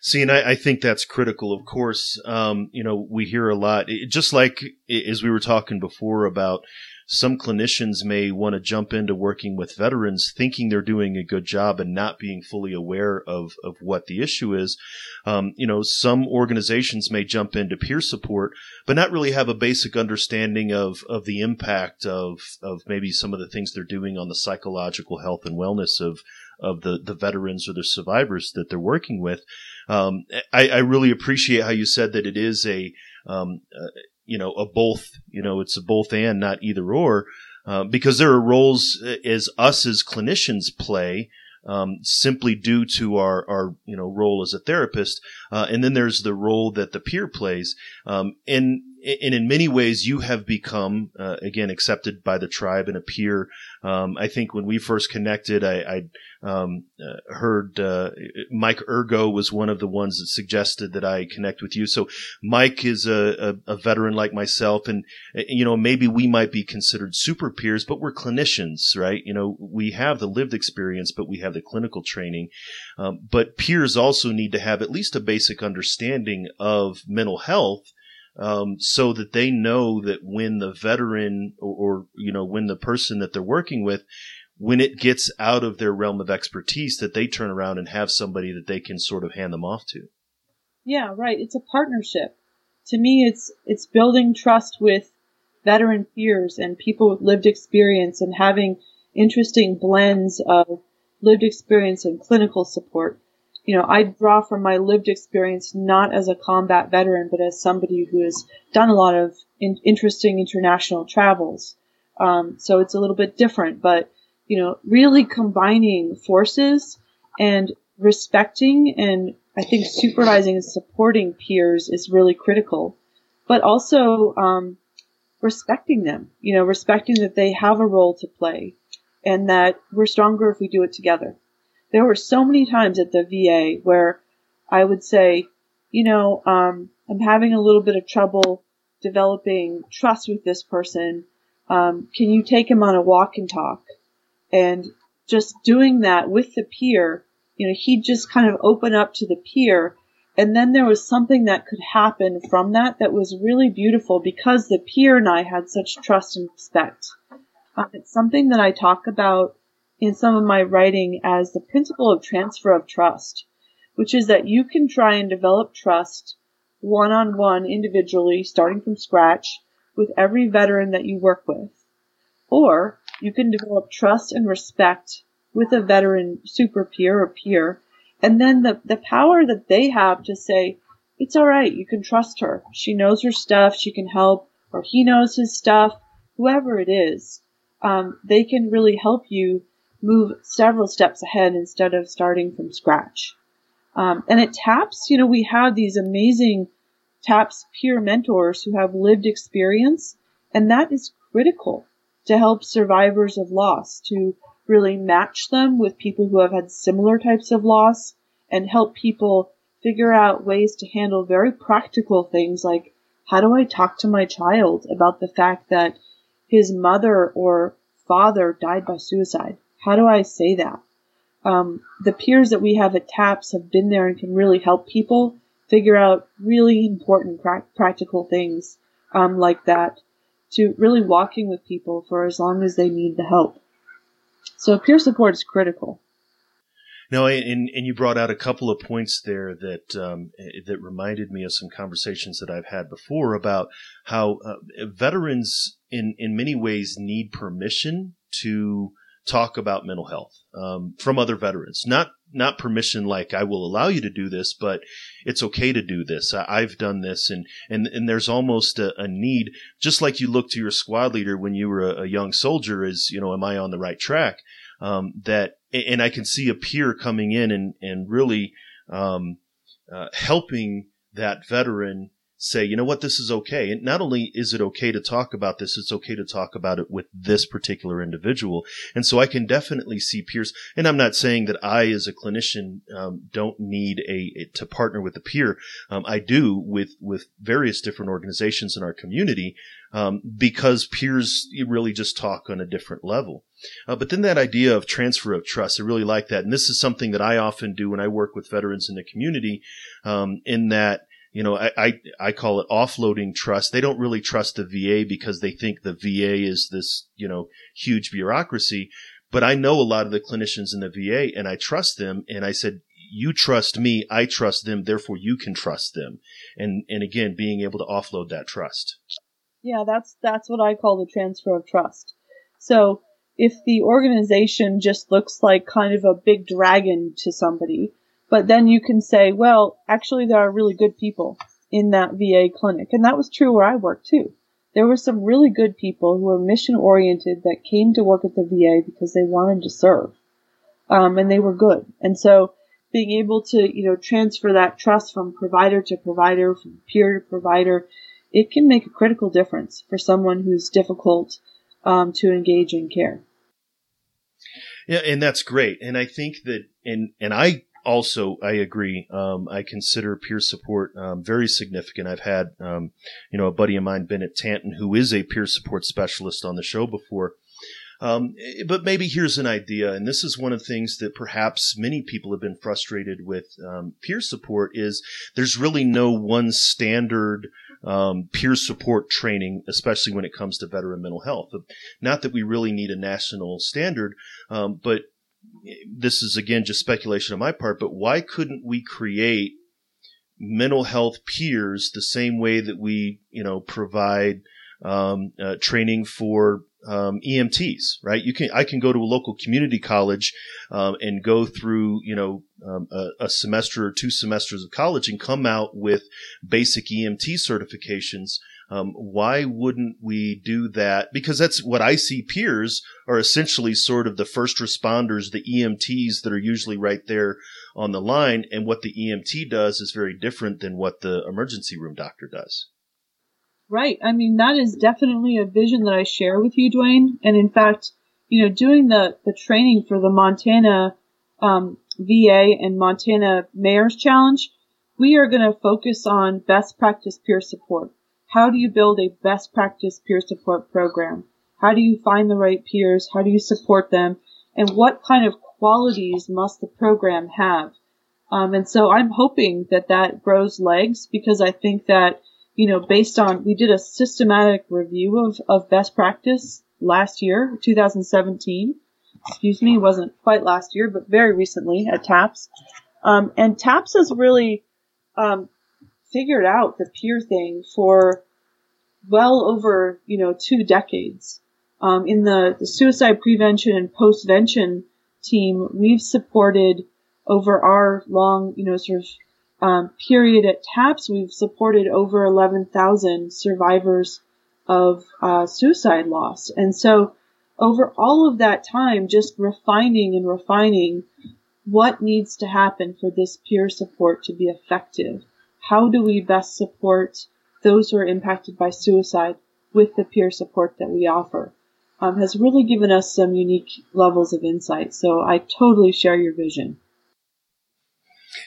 [0.00, 1.52] See, and I, I, think that's critical.
[1.52, 5.78] Of course, um, you know, we hear a lot, just like as we were talking
[5.78, 6.64] before about
[7.12, 11.44] some clinicians may want to jump into working with veterans thinking they're doing a good
[11.44, 14.78] job and not being fully aware of, of what the issue is.
[15.26, 18.52] Um, you know, some organizations may jump into peer support,
[18.86, 23.34] but not really have a basic understanding of, of the impact of, of maybe some
[23.34, 26.20] of the things they're doing on the psychological health and wellness of,
[26.60, 29.42] of the, the veterans or the survivors that they're working with.
[29.86, 32.94] Um, I, I, really appreciate how you said that it is a,
[33.26, 33.88] um, uh,
[34.24, 37.26] you know, a both, you know, it's a both and not either or,
[37.66, 41.30] uh, because there are roles as us as clinicians play,
[41.66, 45.20] um, simply due to our, our, you know, role as a therapist.
[45.50, 47.76] Uh, and then there's the role that the peer plays.
[48.06, 52.88] Um, and, and in many ways, you have become, uh, again, accepted by the tribe
[52.88, 53.48] and a peer.
[53.82, 56.02] Um, I think when we first connected, I, I
[56.42, 58.10] um, uh, heard uh,
[58.50, 61.86] Mike Ergo was one of the ones that suggested that I connect with you.
[61.86, 62.08] So
[62.42, 66.64] Mike is a, a, a, veteran like myself, and you know maybe we might be
[66.64, 69.22] considered super peers, but we're clinicians, right?
[69.24, 72.48] You know we have the lived experience, but we have the clinical training.
[72.98, 77.84] Um, but peers also need to have at least a basic understanding of mental health.
[78.38, 82.76] Um, so that they know that when the veteran or, or, you know when the
[82.76, 84.04] person that they're working with
[84.62, 88.08] when it gets out of their realm of expertise that they turn around and have
[88.08, 90.02] somebody that they can sort of hand them off to.
[90.84, 91.36] Yeah, right.
[91.36, 92.36] It's a partnership.
[92.86, 95.10] To me, it's, it's building trust with
[95.64, 98.80] veteran peers and people with lived experience and having
[99.16, 100.80] interesting blends of
[101.20, 103.18] lived experience and clinical support.
[103.64, 107.60] You know, I draw from my lived experience not as a combat veteran, but as
[107.60, 111.76] somebody who has done a lot of in- interesting international travels.
[112.18, 114.10] Um, so it's a little bit different, but
[114.46, 116.98] you know, really combining forces
[117.38, 122.96] and respecting and I think supervising and supporting peers is really critical,
[123.46, 124.78] but also um,
[125.40, 126.30] respecting them.
[126.40, 128.74] You know, respecting that they have a role to play,
[129.24, 131.36] and that we're stronger if we do it together.
[131.92, 134.20] There were so many times at the VA where
[134.68, 135.46] I would say,
[135.90, 138.62] you know, um, I'm having a little bit of trouble
[139.02, 141.24] developing trust with this person.
[141.68, 143.82] Um, can you take him on a walk and talk?
[144.50, 144.86] And
[145.28, 147.24] just doing that with the peer,
[147.56, 149.96] you know, he'd just kind of open up to the peer.
[150.36, 154.68] And then there was something that could happen from that that was really beautiful because
[154.68, 157.06] the peer and I had such trust and respect.
[157.76, 159.56] Um, it's something that I talk about
[160.02, 163.46] in some of my writing as the principle of transfer of trust,
[163.94, 166.34] which is that you can try and develop trust
[166.80, 169.60] one on one individually, starting from scratch
[169.96, 171.70] with every veteran that you work with.
[172.48, 175.22] Or you can develop trust and respect
[175.54, 177.80] with a veteran super peer or peer.
[178.20, 180.80] And then the, the power that they have to say,
[181.16, 181.72] it's all right.
[181.72, 182.64] You can trust her.
[182.72, 183.76] She knows her stuff.
[183.76, 185.92] She can help or he knows his stuff,
[186.36, 187.40] whoever it is.
[187.80, 189.62] Um, they can really help you
[190.02, 193.34] move several steps ahead instead of starting from scratch.
[193.94, 196.68] Um, and at TAPS, you know, we have these amazing
[197.22, 200.16] TAPS peer mentors who have lived experience,
[200.52, 201.86] and that is critical
[202.26, 204.34] to help survivors of loss, to
[204.66, 208.14] really match them with people who have had similar types of loss
[208.50, 212.94] and help people figure out ways to handle very practical things like
[213.26, 215.98] how do I talk to my child about the fact that
[216.48, 217.74] his mother or
[218.06, 219.56] father died by suicide?
[219.84, 220.80] How do I say that?
[221.44, 224.88] um, the peers that we have at TAPS have been there and can really help
[224.88, 225.36] people
[225.68, 228.78] figure out really important pra- practical things
[229.12, 230.00] um, like that
[230.52, 233.60] to really walking with people for as long as they need the help.
[234.56, 236.00] So peer support is critical.
[237.10, 240.30] No, and and you brought out a couple of points there that um,
[240.64, 243.68] that reminded me of some conversations that I've had before about
[244.04, 244.54] how uh,
[244.86, 248.92] veterans in in many ways need permission to
[249.26, 251.84] talk about mental health um, from other veterans.
[251.86, 254.80] Not not permission like I will allow you to do this, but
[255.24, 256.32] it's okay to do this.
[256.34, 259.50] I, have done this, and and and there's almost a, a, need,
[259.80, 262.84] just like you look to your squad leader when you were a, a young soldier,
[262.84, 264.38] is you know, am I on the right track?
[264.80, 268.54] Um, that and I can see a peer coming in and and really
[268.88, 269.38] um,
[269.92, 272.10] uh, helping that veteran
[272.42, 273.70] say, you know what, this is okay.
[273.70, 276.80] And not only is it okay to talk about this, it's okay to talk about
[276.80, 278.64] it with this particular individual.
[278.96, 280.52] And so I can definitely see peers.
[280.76, 284.66] And I'm not saying that I, as a clinician, um, don't need a, a, to
[284.66, 285.56] partner with a peer.
[285.88, 289.54] Um, I do with with various different organizations in our community
[289.92, 293.44] um, because peers really just talk on a different level.
[293.86, 296.42] Uh, but then that idea of transfer of trust, I really like that.
[296.42, 299.04] And this is something that I often do when I work with veterans in the
[299.04, 299.62] community,
[300.04, 303.72] um, in that you know, I, I, I call it offloading trust.
[303.72, 307.48] They don't really trust the VA because they think the VA is this, you know,
[307.74, 308.90] huge bureaucracy.
[309.30, 312.24] But I know a lot of the clinicians in the VA and I trust them.
[312.28, 312.80] And I said,
[313.10, 316.20] you trust me, I trust them, therefore you can trust them.
[316.56, 318.98] And, and again, being able to offload that trust.
[319.62, 322.14] Yeah, that's, that's what I call the transfer of trust.
[322.58, 323.02] So
[323.36, 327.92] if the organization just looks like kind of a big dragon to somebody,
[328.32, 331.36] but then you can say, well, actually there are really good people
[331.70, 332.88] in that VA clinic.
[332.92, 334.32] And that was true where I worked too.
[334.74, 338.34] There were some really good people who were mission oriented that came to work at
[338.34, 340.14] the VA because they wanted to serve.
[340.88, 341.84] Um, and they were good.
[342.00, 342.54] And so
[342.90, 347.26] being able to, you know, transfer that trust from provider to provider, from peer to
[347.28, 347.86] provider,
[348.32, 351.36] it can make a critical difference for someone who's difficult
[351.84, 353.20] um, to engage in care.
[354.88, 355.82] Yeah, and that's great.
[355.82, 359.06] And I think that, and and I also, I agree.
[359.10, 362.08] Um, I consider peer support um, very significant.
[362.08, 362.92] I've had, um,
[363.30, 366.56] you know, a buddy of mine, Bennett Tanton, who is a peer support specialist on
[366.56, 367.34] the show before.
[368.00, 368.34] Um,
[368.66, 372.02] but maybe here's an idea, and this is one of the things that perhaps many
[372.02, 375.06] people have been frustrated with um, peer support is
[375.36, 377.46] there's really no one standard
[377.84, 381.50] um, peer support training, especially when it comes to veteran mental health.
[382.00, 384.14] Not that we really need a national standard,
[384.50, 385.02] um, but
[385.90, 389.52] this is again just speculation on my part, but why couldn't we create
[390.38, 394.40] mental health peers the same way that we, you know, provide
[394.84, 398.22] um, uh, training for um, EMTs, right?
[398.22, 400.32] You can I can go to a local community college
[400.70, 405.08] um, and go through you know um, a, a, semester or two semesters of college
[405.08, 406.02] and come out with
[406.46, 408.38] basic EMT certifications
[408.72, 411.10] um, why wouldn't we do that?
[411.12, 416.22] Because that's what I see peers are essentially sort of the first responders, the EMTs
[416.22, 417.36] that are usually right there
[417.76, 418.46] on the line.
[418.50, 422.68] And what the EMT does is very different than what the emergency room doctor does.
[423.68, 423.98] Right.
[424.02, 427.18] I mean, that is definitely a vision that I share with you, Duane.
[427.22, 427.90] And in fact,
[428.28, 430.96] you know, doing the, the training for the Montana
[431.42, 434.48] um, VA and Montana Mayor's Challenge,
[434.98, 437.90] we are going to focus on best practice peer support.
[438.32, 441.24] How do you build a best practice peer support program?
[441.60, 443.06] How do you find the right peers?
[443.12, 444.16] How do you support them?
[444.56, 447.72] And what kind of qualities must the program have?
[448.30, 452.22] Um, and so I'm hoping that that grows legs because I think that,
[452.54, 457.58] you know, based on, we did a systematic review of, of best practice last year,
[457.62, 458.74] 2017.
[459.28, 462.48] Excuse me, wasn't quite last year, but very recently at TAPS.
[463.04, 464.64] Um, and TAPS has really
[465.18, 465.50] um,
[466.12, 468.22] figured out the peer thing for
[469.08, 471.40] well over, you know, two decades.
[471.80, 474.84] Um, in the, the suicide prevention and postvention
[475.22, 476.84] team, we've supported
[477.26, 479.06] over our long, you know, sort of
[479.60, 484.20] um, period at TAPS, we've supported over 11,000 survivors
[484.66, 486.50] of uh, suicide loss.
[486.50, 487.14] And so
[487.58, 491.04] over all of that time, just refining and refining
[491.64, 495.22] what needs to happen for this peer support to be effective
[495.62, 497.26] how do we best support
[497.62, 499.36] those who are impacted by suicide
[499.72, 501.52] with the peer support that we offer
[502.00, 504.92] um, has really given us some unique levels of insight.
[504.92, 506.78] So I totally share your vision.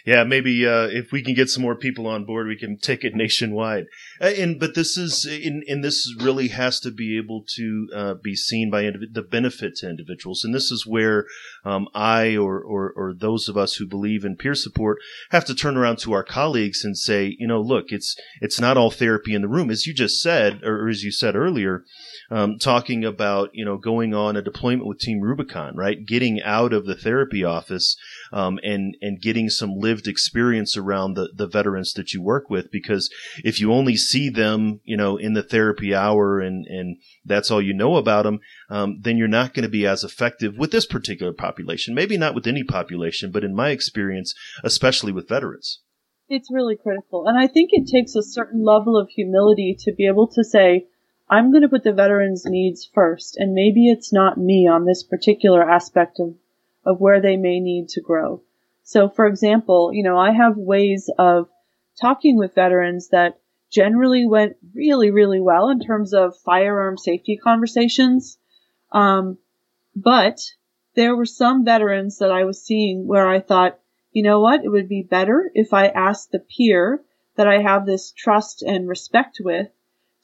[0.06, 3.04] Yeah, maybe uh, if we can get some more people on board, we can take
[3.04, 3.86] it nationwide.
[4.22, 8.14] Uh, and but this is and, and this really has to be able to uh,
[8.24, 10.44] be seen by indiv- the benefit to individuals.
[10.44, 11.26] And this is where
[11.64, 15.00] um, I or, or or those of us who believe in peer support
[15.32, 18.78] have to turn around to our colleagues and say, you know, look, it's it's not
[18.78, 21.84] all therapy in the room, as you just said, or as you said earlier
[22.30, 26.06] um, talking about you know going on a deployment with Team Rubicon, right?
[26.06, 27.96] Getting out of the therapy office
[28.32, 32.72] um, and and getting some lived experience around the the veterans that you work with.
[32.72, 33.10] Because
[33.44, 37.62] if you only see them, you know, in the therapy hour and and that's all
[37.62, 38.40] you know about them,
[38.70, 41.96] um, then you're not going to be as effective with this particular population.
[41.96, 44.34] Maybe not with any population, but in my experience,
[44.64, 45.80] especially with veterans.
[46.28, 47.28] It's really critical.
[47.28, 50.88] And I think it takes a certain level of humility to be able to say,
[51.30, 55.04] I'm going to put the veterans' needs first, and maybe it's not me on this
[55.04, 56.36] particular aspect of,
[56.86, 58.42] of where they may need to grow.
[58.86, 61.50] So, for example, you know, I have ways of
[62.00, 63.40] talking with veterans that
[63.72, 68.38] generally went really, really well in terms of firearm safety conversations.
[68.92, 69.40] Um,
[69.96, 70.40] but
[70.94, 73.80] there were some veterans that I was seeing where I thought,
[74.12, 77.02] you know what, it would be better if I asked the peer
[77.38, 79.68] that I have this trust and respect with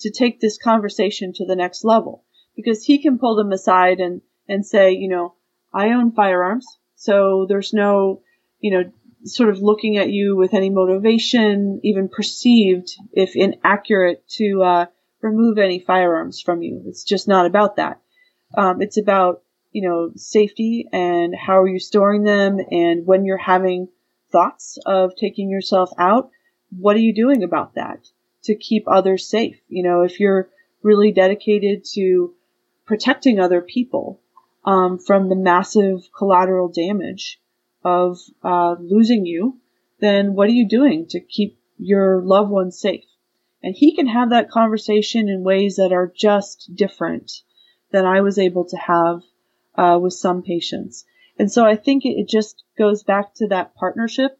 [0.02, 2.24] to take this conversation to the next level
[2.56, 5.34] because he can pull them aside and, and say, you know,
[5.74, 6.68] I own firearms.
[6.96, 8.22] So there's no,
[8.62, 8.92] you know,
[9.26, 14.86] sort of looking at you with any motivation, even perceived, if inaccurate, to uh,
[15.22, 16.84] remove any firearms from you.
[16.88, 18.00] It's just not about that.
[18.58, 23.38] Um, it's about, you know, safety and how are you storing them and when you're
[23.38, 23.90] having
[24.32, 26.30] thoughts of taking yourself out,
[26.70, 28.08] what are you doing about that?
[28.44, 29.60] to keep others safe.
[29.68, 30.50] You know, if you're
[30.84, 32.34] really dedicated to
[32.86, 34.20] protecting other people
[34.66, 37.40] um, from the massive collateral damage
[37.84, 39.60] of uh, losing you,
[40.00, 43.06] then what are you doing to keep your loved ones safe?
[43.64, 47.32] And he can have that conversation in ways that are just different
[47.92, 49.22] than I was able to have
[49.76, 51.06] uh, with some patients.
[51.38, 54.38] And so I think it, just goes back to that partnership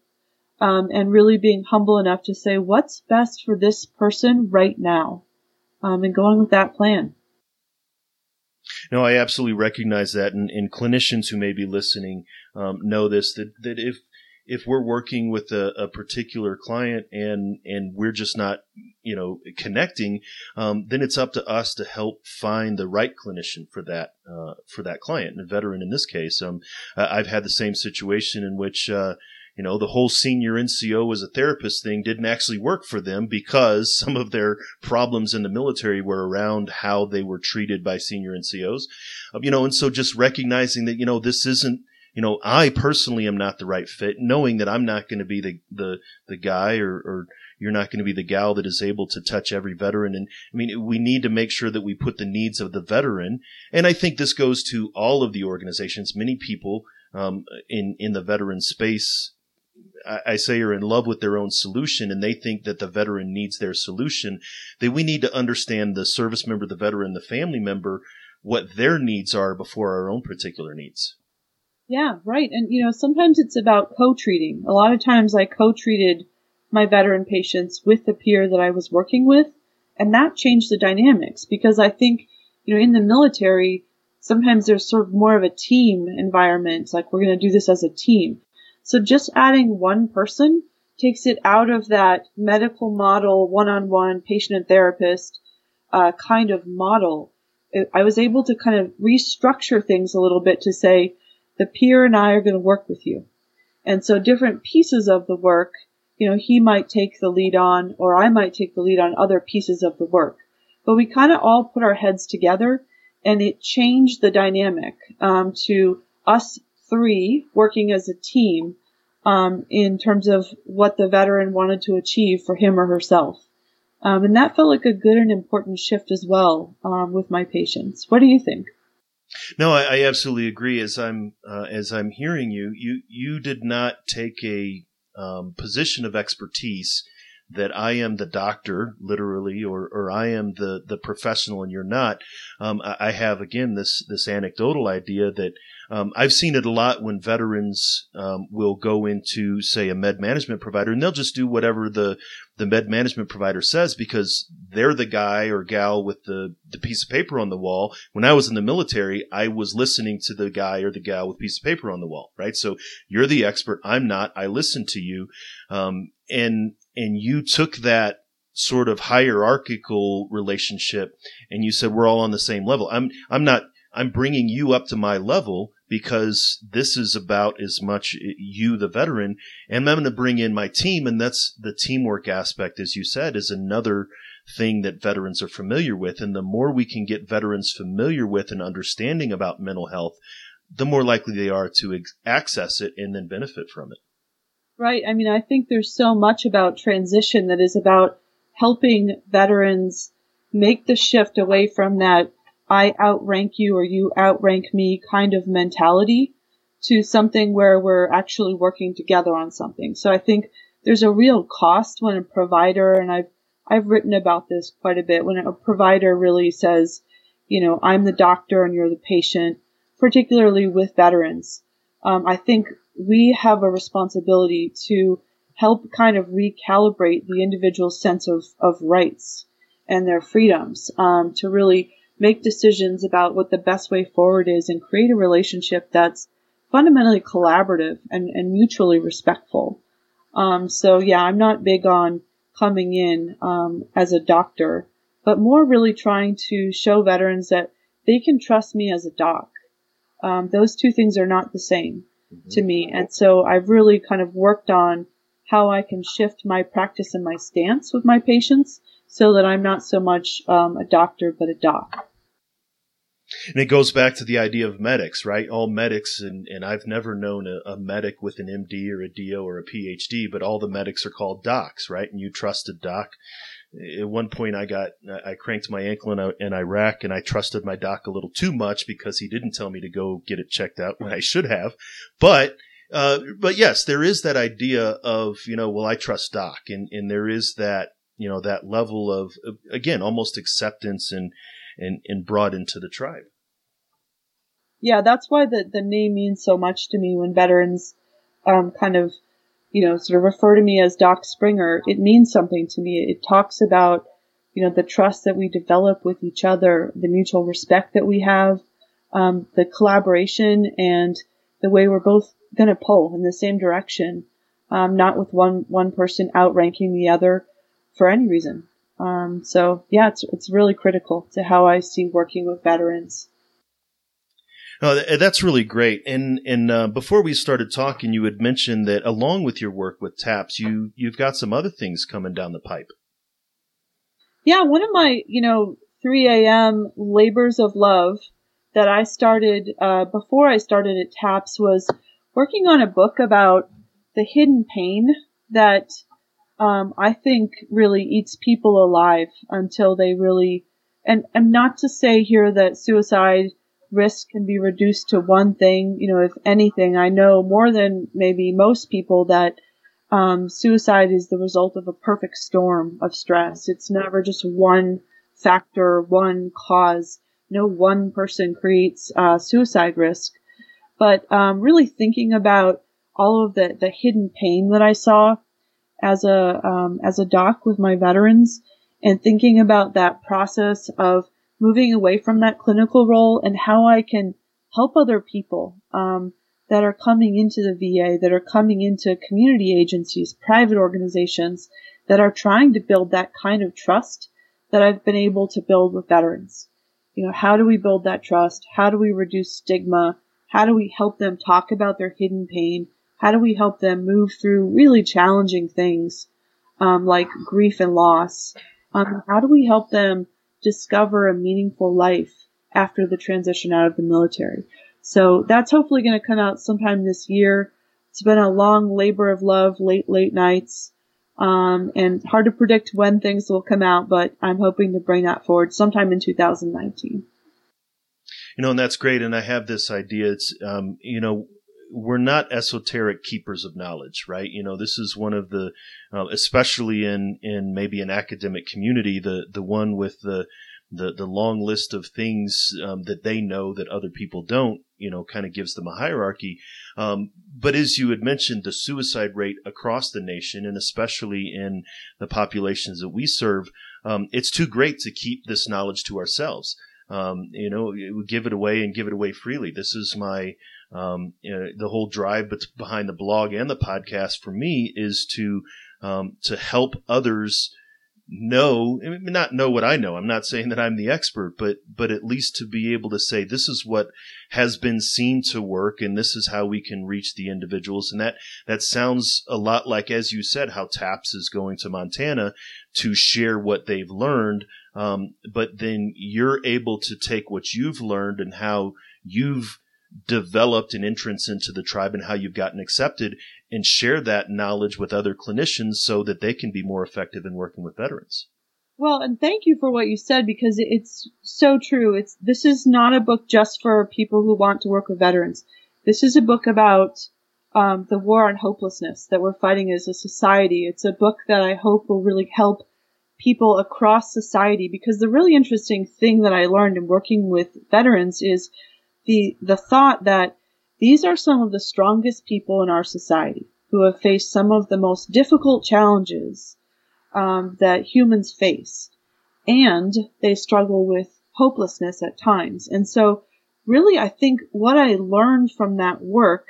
[0.60, 5.24] um, and really being humble enough to say what's best for this person right now
[5.82, 7.14] um, and going with that plan.
[8.90, 13.34] No, I absolutely recognize that, and, and clinicians who may be listening um, know this
[13.34, 13.98] that that if
[14.44, 18.60] if we're working with a, a, particular client and and we're just not
[19.02, 20.20] you know connecting,
[20.56, 24.54] um, then it's up to us to help find the right clinician for that uh,
[24.66, 26.42] for that client, and a veteran in this case.
[26.42, 26.60] Um,
[26.96, 28.90] I've had the same situation in which.
[28.90, 29.14] Uh,
[29.54, 33.26] you know, the whole senior NCO as a therapist thing didn't actually work for them
[33.26, 37.98] because some of their problems in the military were around how they were treated by
[37.98, 38.82] senior NCOs.
[39.34, 41.82] Um, you know, and so just recognizing that, you know, this isn't,
[42.14, 45.24] you know, I personally am not the right fit, knowing that I'm not going to
[45.24, 45.98] be the, the,
[46.28, 47.26] the guy or, or
[47.58, 50.14] you're not going to be the gal that is able to touch every veteran.
[50.14, 52.82] And I mean, we need to make sure that we put the needs of the
[52.82, 53.40] veteran.
[53.72, 56.16] And I think this goes to all of the organizations.
[56.16, 56.84] Many people,
[57.14, 59.32] um, in, in the veteran space
[60.26, 63.32] I say are in love with their own solution and they think that the veteran
[63.32, 64.40] needs their solution,
[64.80, 68.02] then we need to understand the service member, the veteran, the family member,
[68.42, 71.16] what their needs are before our own particular needs.
[71.88, 72.48] Yeah, right.
[72.50, 74.64] And you know, sometimes it's about co-treating.
[74.66, 76.26] A lot of times I co-treated
[76.70, 79.48] my veteran patients with the peer that I was working with,
[79.98, 82.22] and that changed the dynamics because I think,
[82.64, 83.84] you know, in the military,
[84.20, 87.68] sometimes there's sort of more of a team environment, like we're going to do this
[87.68, 88.40] as a team.
[88.82, 90.62] So just adding one person
[90.98, 95.40] takes it out of that medical model, one-on-one patient and therapist
[95.92, 97.32] uh, kind of model.
[97.94, 101.14] I was able to kind of restructure things a little bit to say
[101.58, 103.26] the peer and I are going to work with you.
[103.84, 105.72] And so different pieces of the work,
[106.16, 109.14] you know, he might take the lead on or I might take the lead on
[109.16, 110.38] other pieces of the work.
[110.84, 112.84] But we kind of all put our heads together
[113.24, 116.58] and it changed the dynamic um, to us
[116.92, 118.76] three working as a team
[119.24, 123.38] um, in terms of what the veteran wanted to achieve for him or herself.
[124.02, 127.44] Um, and that felt like a good and important shift as well um, with my
[127.44, 128.06] patients.
[128.08, 128.66] What do you think?
[129.58, 130.80] No, I, I absolutely agree.
[130.80, 134.84] As I'm uh, as I'm hearing you, you you did not take a
[135.16, 137.04] um, position of expertise
[137.54, 141.84] that I am the doctor, literally, or, or I am the, the professional and you're
[141.84, 142.18] not.
[142.60, 145.52] Um, I, have again this this anecdotal idea that
[145.90, 150.20] um, I've seen it a lot when veterans um, will go into, say, a med
[150.20, 152.16] management provider, and they'll just do whatever the
[152.56, 157.04] the med management provider says because they're the guy or gal with the the piece
[157.04, 157.94] of paper on the wall.
[158.12, 161.28] When I was in the military, I was listening to the guy or the gal
[161.28, 162.56] with piece of paper on the wall, right?
[162.56, 162.76] So
[163.08, 164.32] you're the expert, I'm not.
[164.34, 165.28] I listen to you,
[165.68, 168.18] um, and and you took that
[168.52, 171.12] sort of hierarchical relationship
[171.50, 172.88] and you said we're all on the same level.
[172.90, 173.64] I'm I'm not
[173.94, 178.88] I'm bringing you up to my level because this is about as much you, the
[178.88, 179.36] veteran,
[179.68, 181.06] and I'm going to bring in my team.
[181.06, 184.06] And that's the teamwork aspect, as you said, is another
[184.56, 186.20] thing that veterans are familiar with.
[186.20, 190.14] And the more we can get veterans familiar with and understanding about mental health,
[190.74, 193.98] the more likely they are to ex- access it and then benefit from it.
[194.78, 195.02] Right.
[195.06, 198.18] I mean, I think there's so much about transition that is about
[198.52, 200.12] helping veterans
[200.52, 202.32] make the shift away from that
[202.68, 206.32] I outrank you or you outrank me kind of mentality
[206.84, 209.94] to something where we're actually working together on something.
[209.94, 210.46] So I think
[210.84, 213.28] there's a real cost when a provider, and I've,
[213.66, 217.02] I've written about this quite a bit, when a provider really says,
[217.46, 219.58] you know, I'm the doctor and you're the patient,
[219.98, 221.62] particularly with veterans.
[222.02, 222.68] Um, I think
[222.98, 225.20] we have a responsibility to
[225.54, 229.46] help kind of recalibrate the individual's sense of, of rights
[229.88, 234.68] and their freedoms, um, to really make decisions about what the best way forward is
[234.68, 236.28] and create a relationship that's
[236.70, 239.82] fundamentally collaborative and, and mutually respectful.
[240.34, 242.22] Um, so yeah, I'm not big on
[242.58, 244.88] coming in um, as a doctor,
[245.24, 247.72] but more really trying to show veterans that
[248.06, 249.50] they can trust me as a doc.
[250.22, 252.48] Um, those two things are not the same mm-hmm.
[252.50, 255.06] to me, and so I've really kind of worked on
[255.46, 259.62] how I can shift my practice and my stance with my patients so that I'm
[259.62, 262.08] not so much um, a doctor but a doc.
[263.48, 265.48] And it goes back to the idea of medics, right?
[265.48, 269.08] All medics, and, and I've never known a, a, medic with an MD or a
[269.08, 272.10] DO or a PhD, but all the medics are called docs, right?
[272.10, 273.10] And you trust a doc.
[274.00, 274.90] At one point, I got
[275.24, 278.52] I cranked my ankle in, in Iraq, and I trusted my doc a little too
[278.52, 281.46] much because he didn't tell me to go get it checked out when I should
[281.46, 281.74] have.
[282.20, 282.56] But
[282.92, 286.88] uh, but yes, there is that idea of you know, well, I trust doc, and
[286.92, 289.32] and there is that you know that level of
[289.70, 291.32] again almost acceptance and
[291.78, 293.24] and, and brought into the tribe.
[294.80, 297.94] Yeah, that's why the, the name means so much to me when veterans
[298.44, 299.12] um, kind of,
[299.70, 301.82] you know, sort of refer to me as Doc Springer.
[301.86, 303.06] It means something to me.
[303.08, 304.06] It talks about,
[304.54, 308.20] you know, the trust that we develop with each other, the mutual respect that we
[308.20, 308.60] have,
[309.12, 311.16] um, the collaboration and
[311.60, 314.24] the way we're both going to pull in the same direction,
[314.70, 317.46] um, not with one, one person outranking the other
[317.96, 318.64] for any reason.
[318.98, 323.28] Um, so yeah, it's it's really critical to how I see working with veterans.
[324.84, 326.02] Oh, that's really great.
[326.06, 329.98] And and uh, before we started talking, you had mentioned that along with your work
[330.00, 332.88] with TAPS, you you've got some other things coming down the pipe.
[334.44, 336.90] Yeah, one of my you know 3 a.m.
[336.96, 338.18] labors of love
[338.74, 341.88] that I started uh, before I started at TAPS was
[342.34, 343.70] working on a book about
[344.16, 345.08] the hidden pain
[345.50, 345.90] that
[346.62, 350.64] um, I think really eats people alive until they really,
[351.04, 353.46] and, and not to say here that suicide
[353.90, 355.96] risk can be reduced to one thing.
[355.98, 359.56] You know, if anything, I know more than maybe most people that
[360.12, 363.68] um, suicide is the result of a perfect storm of stress.
[363.68, 365.00] It's never just one
[365.34, 367.18] factor, one cause.
[367.50, 370.30] No one person creates uh, suicide risk.
[370.96, 372.82] But um, really thinking about
[373.16, 375.38] all of the, the hidden pain that I saw
[376.02, 378.60] as a um, as a doc with my veterans
[379.02, 381.28] and thinking about that process of
[381.60, 384.34] moving away from that clinical role and how I can
[384.74, 386.32] help other people um,
[386.68, 391.68] that are coming into the VA, that are coming into community agencies, private organizations
[392.08, 394.28] that are trying to build that kind of trust
[394.70, 396.68] that I've been able to build with veterans.
[397.14, 398.66] You know, how do we build that trust?
[398.74, 400.18] How do we reduce stigma?
[400.48, 402.88] How do we help them talk about their hidden pain?
[403.22, 406.26] How do we help them move through really challenging things
[406.80, 408.54] um, like grief and loss?
[408.92, 410.26] Um, how do we help them
[410.60, 412.32] discover a meaningful life
[412.74, 414.64] after the transition out of the military?
[415.02, 417.72] So that's hopefully going to come out sometime this year.
[418.10, 420.92] It's been a long labor of love, late, late nights,
[421.38, 425.24] um, and hard to predict when things will come out, but I'm hoping to bring
[425.24, 427.22] that forward sometime in 2019.
[428.58, 429.22] You know, and that's great.
[429.22, 430.32] And I have this idea.
[430.32, 431.46] It's, um, you know,
[431.92, 434.50] we're not esoteric keepers of knowledge, right?
[434.50, 435.72] You know, this is one of the,
[436.12, 440.46] uh, especially in in maybe an academic community, the the one with the
[440.90, 445.10] the the long list of things um, that they know that other people don't, you
[445.10, 446.58] know, kind of gives them a hierarchy.
[446.96, 451.84] Um, but as you had mentioned, the suicide rate across the nation, and especially in
[452.18, 453.68] the populations that we serve,
[454.04, 456.76] um, it's too great to keep this knowledge to ourselves.
[457.08, 459.70] Um, you know, we give it away and give it away freely.
[459.70, 460.54] This is my
[460.92, 465.26] um, you know, the whole drive behind the blog and the podcast for me is
[465.34, 465.62] to
[466.02, 467.74] um, to help others
[468.28, 470.16] know not know what I know.
[470.16, 473.18] I'm not saying that I'm the expert, but but at least to be able to
[473.18, 474.08] say this is what
[474.50, 478.10] has been seen to work and this is how we can reach the individuals.
[478.10, 478.36] And that
[478.66, 482.54] that sounds a lot like as you said how TAPS is going to Montana
[482.94, 484.64] to share what they've learned.
[484.94, 488.92] Um, but then you're able to take what you've learned and how
[489.24, 489.78] you've
[490.26, 493.36] developed an entrance into the tribe and how you've gotten accepted
[493.70, 497.54] and share that knowledge with other clinicians so that they can be more effective in
[497.54, 498.48] working with veterans.
[498.98, 502.14] Well, and thank you for what you said because it's so true.
[502.14, 505.64] It's this is not a book just for people who want to work with veterans.
[506.04, 507.18] This is a book about
[507.74, 510.86] um, the war on hopelessness that we're fighting as a society.
[510.86, 512.86] It's a book that I hope will really help
[513.40, 518.40] people across society because the really interesting thing that I learned in working with veterans
[518.42, 518.70] is
[519.24, 520.56] the the thought that
[520.98, 524.88] these are some of the strongest people in our society who have faced some of
[524.88, 526.76] the most difficult challenges
[527.34, 529.10] um, that humans face.
[529.66, 532.88] And they struggle with hopelessness at times.
[532.88, 533.44] And so,
[533.86, 536.66] really, I think what I learned from that work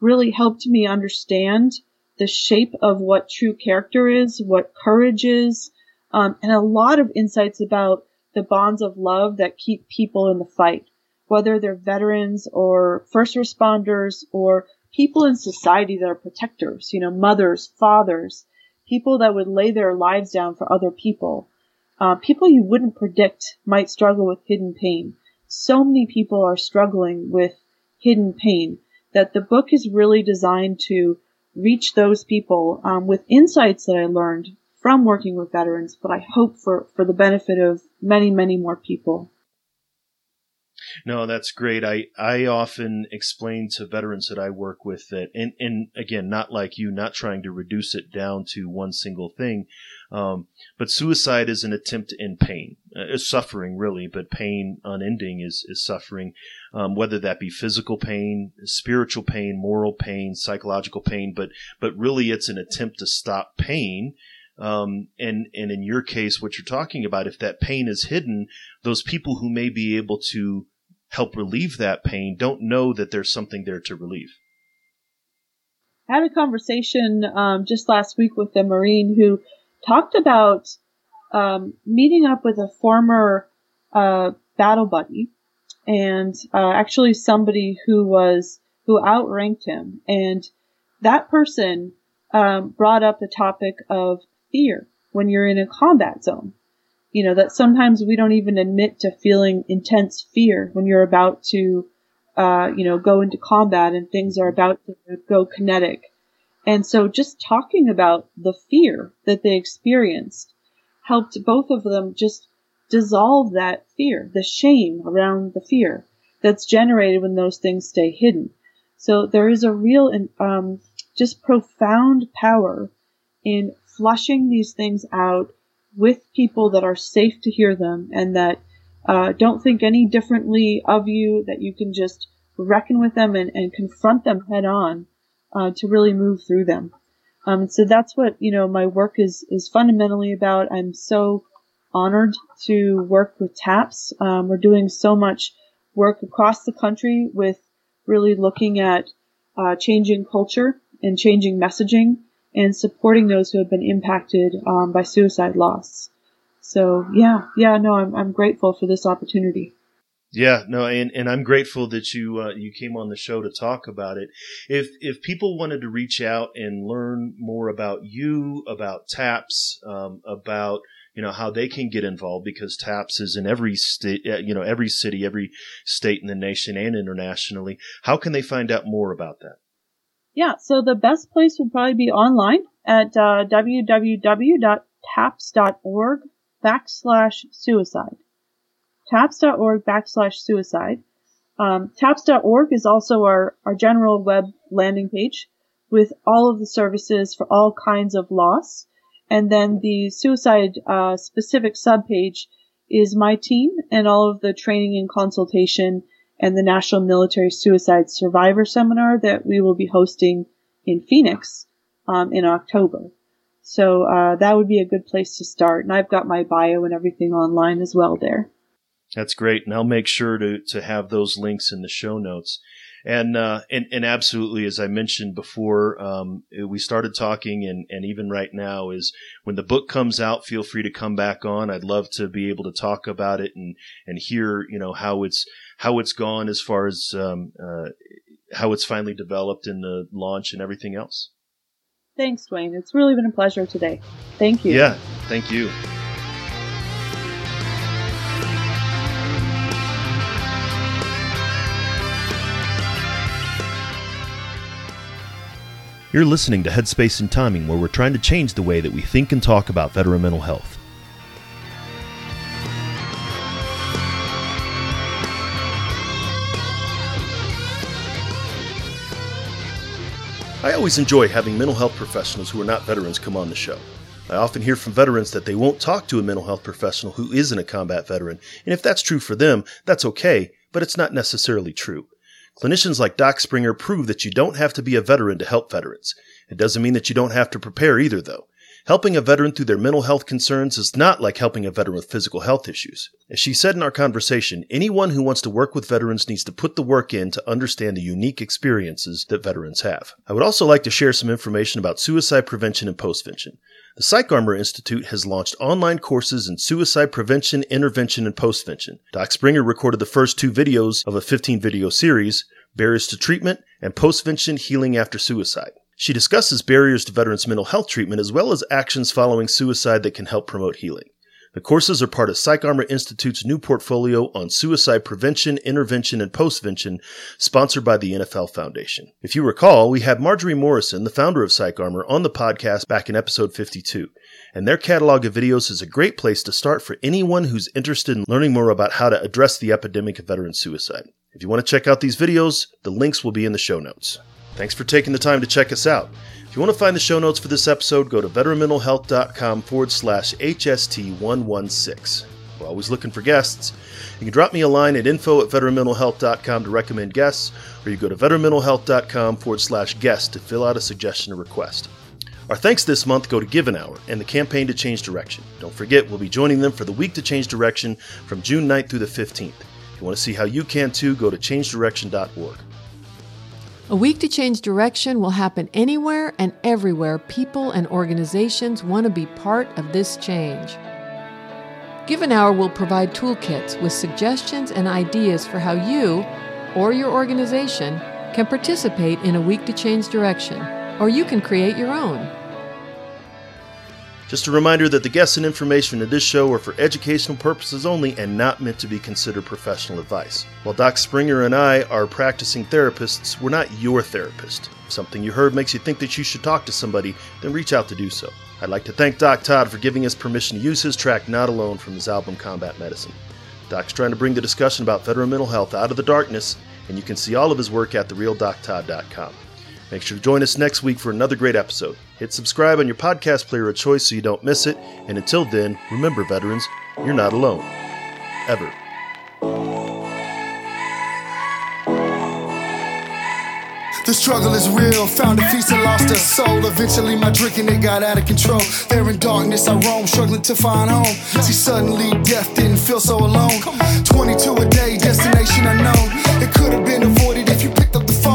[0.00, 1.72] really helped me understand
[2.18, 5.70] the shape of what true character is, what courage is,
[6.12, 10.38] um, and a lot of insights about the bonds of love that keep people in
[10.38, 10.86] the fight
[11.26, 17.10] whether they're veterans or first responders or people in society that are protectors, you know,
[17.10, 18.46] mothers, fathers,
[18.88, 21.48] people that would lay their lives down for other people.
[21.98, 25.14] Uh, people you wouldn't predict might struggle with hidden pain.
[25.46, 27.52] So many people are struggling with
[27.98, 28.78] hidden pain
[29.12, 31.18] that the book is really designed to
[31.54, 34.48] reach those people um, with insights that I learned
[34.82, 38.76] from working with veterans, but I hope for, for the benefit of many, many more
[38.76, 39.30] people.
[41.04, 41.84] No, that's great.
[41.84, 46.52] I, I often explain to veterans that I work with that, and, and again, not
[46.52, 49.66] like you, not trying to reduce it down to one single thing,
[50.12, 50.46] um,
[50.78, 52.76] but suicide is an attempt end pain.
[52.94, 56.32] Uh, suffering, really, but pain unending is, is suffering,
[56.72, 61.48] um, whether that be physical pain, spiritual pain, moral pain, psychological pain, but,
[61.80, 64.14] but really it's an attempt to stop pain.
[64.56, 68.46] Um, and and in your case, what you're talking about, if that pain is hidden,
[68.84, 70.66] those people who may be able to
[71.08, 74.30] help relieve that pain don't know that there's something there to relieve.
[76.08, 79.40] I had a conversation um, just last week with a Marine who
[79.86, 80.68] talked about
[81.32, 83.48] um, meeting up with a former
[83.92, 85.30] uh, battle buddy
[85.86, 90.44] and uh, actually somebody who was who outranked him, and
[91.00, 91.92] that person
[92.32, 94.20] um, brought up the topic of
[94.52, 96.52] fear when you're in a combat zone
[97.14, 101.44] you know, that sometimes we don't even admit to feeling intense fear when you're about
[101.44, 101.86] to,
[102.36, 104.96] uh, you know, go into combat and things are about to
[105.28, 106.02] go kinetic.
[106.66, 110.52] And so just talking about the fear that they experienced
[111.04, 112.48] helped both of them just
[112.90, 116.04] dissolve that fear, the shame around the fear
[116.42, 118.50] that's generated when those things stay hidden.
[118.96, 120.10] So there is a real,
[120.40, 120.80] um,
[121.16, 122.90] just profound power
[123.44, 125.54] in flushing these things out
[125.96, 128.60] with people that are safe to hear them and that
[129.06, 132.26] uh, don't think any differently of you, that you can just
[132.56, 135.06] reckon with them and, and confront them head on
[135.52, 136.92] uh, to really move through them.
[137.46, 140.72] Um, so that's what you know my work is is fundamentally about.
[140.72, 141.44] I'm so
[141.92, 142.34] honored
[142.64, 144.14] to work with TAPS.
[144.18, 145.52] Um, we're doing so much
[145.94, 147.58] work across the country with
[148.06, 149.10] really looking at
[149.56, 152.16] uh, changing culture and changing messaging
[152.54, 156.10] and supporting those who have been impacted um, by suicide loss.
[156.60, 159.74] So yeah, yeah, no, I'm I'm grateful for this opportunity.
[160.34, 163.50] Yeah, no, and, and I'm grateful that you uh, you came on the show to
[163.50, 164.30] talk about it.
[164.68, 170.22] If if people wanted to reach out and learn more about you, about TAPS, um,
[170.26, 170.80] about
[171.14, 174.54] you know how they can get involved because TAPS is in every state, uh, you
[174.54, 175.50] know, every city, every
[175.84, 177.78] state in the nation and internationally.
[178.02, 179.58] How can they find out more about that?
[180.34, 184.60] Yeah, so the best place would probably be online at uh, www.taps.org
[186.64, 188.16] backslash suicide.
[189.08, 191.02] Taps.org backslash suicide.
[191.56, 195.48] Um, TAPS.org is also our, our general web landing page
[195.88, 198.88] with all of the services for all kinds of loss.
[199.30, 202.46] And then the suicide uh, specific subpage
[202.90, 206.02] is my team and all of the training and consultation
[206.38, 210.46] and the National Military Suicide Survivor Seminar that we will be hosting
[210.84, 211.66] in Phoenix
[212.06, 213.10] um, in October.
[213.62, 215.84] So uh, that would be a good place to start.
[215.84, 218.50] And I've got my bio and everything online as well there.
[219.14, 222.60] That's great, and I'll make sure to to have those links in the show notes.
[223.04, 228.04] And uh, and and absolutely, as I mentioned before, um, we started talking, and and
[228.04, 230.46] even right now is when the book comes out.
[230.46, 231.68] Feel free to come back on.
[231.68, 233.76] I'd love to be able to talk about it and
[234.06, 235.44] and hear you know how it's
[235.78, 237.90] how it's gone as far as um, uh,
[238.54, 241.30] how it's finally developed in the launch and everything else.
[242.16, 242.74] Thanks, Duane.
[242.74, 244.00] It's really been a pleasure today.
[244.38, 244.72] Thank you.
[244.72, 244.96] Yeah,
[245.28, 245.70] thank you.
[256.14, 259.00] You're listening to Headspace and Timing, where we're trying to change the way that we
[259.00, 260.78] think and talk about veteran mental health.
[270.62, 273.80] I always enjoy having mental health professionals who are not veterans come on the show.
[274.30, 277.32] I often hear from veterans that they won't talk to a mental health professional who
[277.32, 281.12] isn't a combat veteran, and if that's true for them, that's okay, but it's not
[281.12, 282.06] necessarily true.
[282.60, 285.72] Clinicians like Doc Springer prove that you don't have to be a veteran to help
[285.72, 286.14] veterans.
[286.48, 288.46] It doesn't mean that you don't have to prepare either, though.
[288.86, 292.10] Helping a veteran through their mental health concerns is not like helping a veteran with
[292.10, 293.08] physical health issues.
[293.30, 296.52] As she said in our conversation, anyone who wants to work with veterans needs to
[296.52, 300.12] put the work in to understand the unique experiences that veterans have.
[300.26, 303.56] I would also like to share some information about suicide prevention and postvention.
[303.96, 308.98] The PsychArmor Institute has launched online courses in suicide prevention, intervention, and postvention.
[309.12, 313.60] Doc Springer recorded the first two videos of a 15 video series, Barriers to Treatment
[313.80, 315.70] and Postvention Healing After Suicide.
[315.94, 320.14] She discusses barriers to veterans' mental health treatment as well as actions following suicide that
[320.14, 321.10] can help promote healing.
[321.54, 326.98] The courses are part of PsychArmor Institute's new portfolio on suicide prevention, intervention, and postvention,
[327.38, 329.12] sponsored by the NFL Foundation.
[329.22, 333.08] If you recall, we had Marjorie Morrison, the founder of PsychArmor, on the podcast back
[333.08, 334.10] in episode 52,
[334.52, 338.16] and their catalog of videos is a great place to start for anyone who's interested
[338.16, 341.04] in learning more about how to address the epidemic of veteran suicide.
[341.34, 343.78] If you want to check out these videos, the links will be in the show
[343.78, 344.18] notes.
[344.56, 346.10] Thanks for taking the time to check us out.
[346.54, 349.90] If you want to find the show notes for this episode, go to veteranmentalhealth.com forward
[349.90, 352.26] slash HST116.
[352.60, 353.72] We're always looking for guests.
[354.20, 357.50] You can drop me a line at info at veteranmentalhealth.com to recommend guests,
[357.84, 361.88] or you go to veteranmentalhealth.com forward slash guest to fill out a suggestion or request.
[362.48, 365.42] Our thanks this month go to Give Hour and the Campaign to Change Direction.
[365.58, 368.90] Don't forget, we'll be joining them for the Week to Change Direction from June 9th
[368.90, 369.48] through the 15th.
[369.48, 372.58] If you want to see how you can too, go to changedirection.org.
[373.90, 379.10] A week to change direction will happen anywhere and everywhere people and organizations want to
[379.10, 380.78] be part of this change.
[382.06, 386.24] Give an Hour will provide toolkits with suggestions and ideas for how you
[386.74, 387.98] or your organization
[388.32, 390.62] can participate in a week to change direction,
[390.98, 392.26] or you can create your own.
[394.34, 397.86] Just a reminder that the guests and information in this show are for educational purposes
[397.86, 400.42] only and not meant to be considered professional advice.
[400.64, 404.70] While Doc Springer and I are practicing therapists, we're not your therapist.
[404.86, 407.72] If something you heard makes you think that you should talk to somebody, then reach
[407.72, 408.28] out to do so.
[408.60, 411.48] I'd like to thank Doc Todd for giving us permission to use his track Not
[411.48, 413.12] Alone from his album Combat Medicine.
[413.68, 416.56] Doc's trying to bring the discussion about federal mental health out of the darkness,
[416.88, 419.32] and you can see all of his work at therealdoctodd.com.
[419.94, 421.96] Make sure to join us next week for another great episode.
[422.18, 424.76] Hit subscribe on your podcast player of choice so you don't miss it.
[425.06, 426.66] And until then, remember, veterans,
[426.98, 427.60] you're not alone.
[428.48, 428.74] Ever.
[434.04, 435.06] The struggle is real.
[435.06, 436.66] Found a feast and lost a soul.
[436.66, 438.60] Eventually, my drinking it got out of control.
[438.90, 441.06] There in darkness, I roam, struggling to find home.
[441.40, 443.62] See, suddenly death didn't feel so alone.
[444.04, 446.10] 22 a day, destination unknown.
[446.42, 448.33] It could have been avoided if you picked up the phone,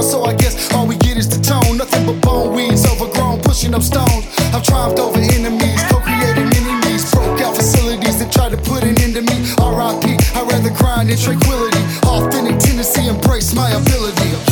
[0.00, 1.76] So I guess all we get is the tone.
[1.76, 4.24] Nothing but bone weeds, overgrown, pushing up stones.
[4.54, 9.14] I've triumphed over enemies, co-created enemies, broke out facilities that tried to put an end
[9.14, 9.36] to me.
[9.58, 10.16] R.I.P.
[10.34, 11.82] I'd rather grind in tranquility.
[12.06, 14.51] Authentic tendency, embrace my ability.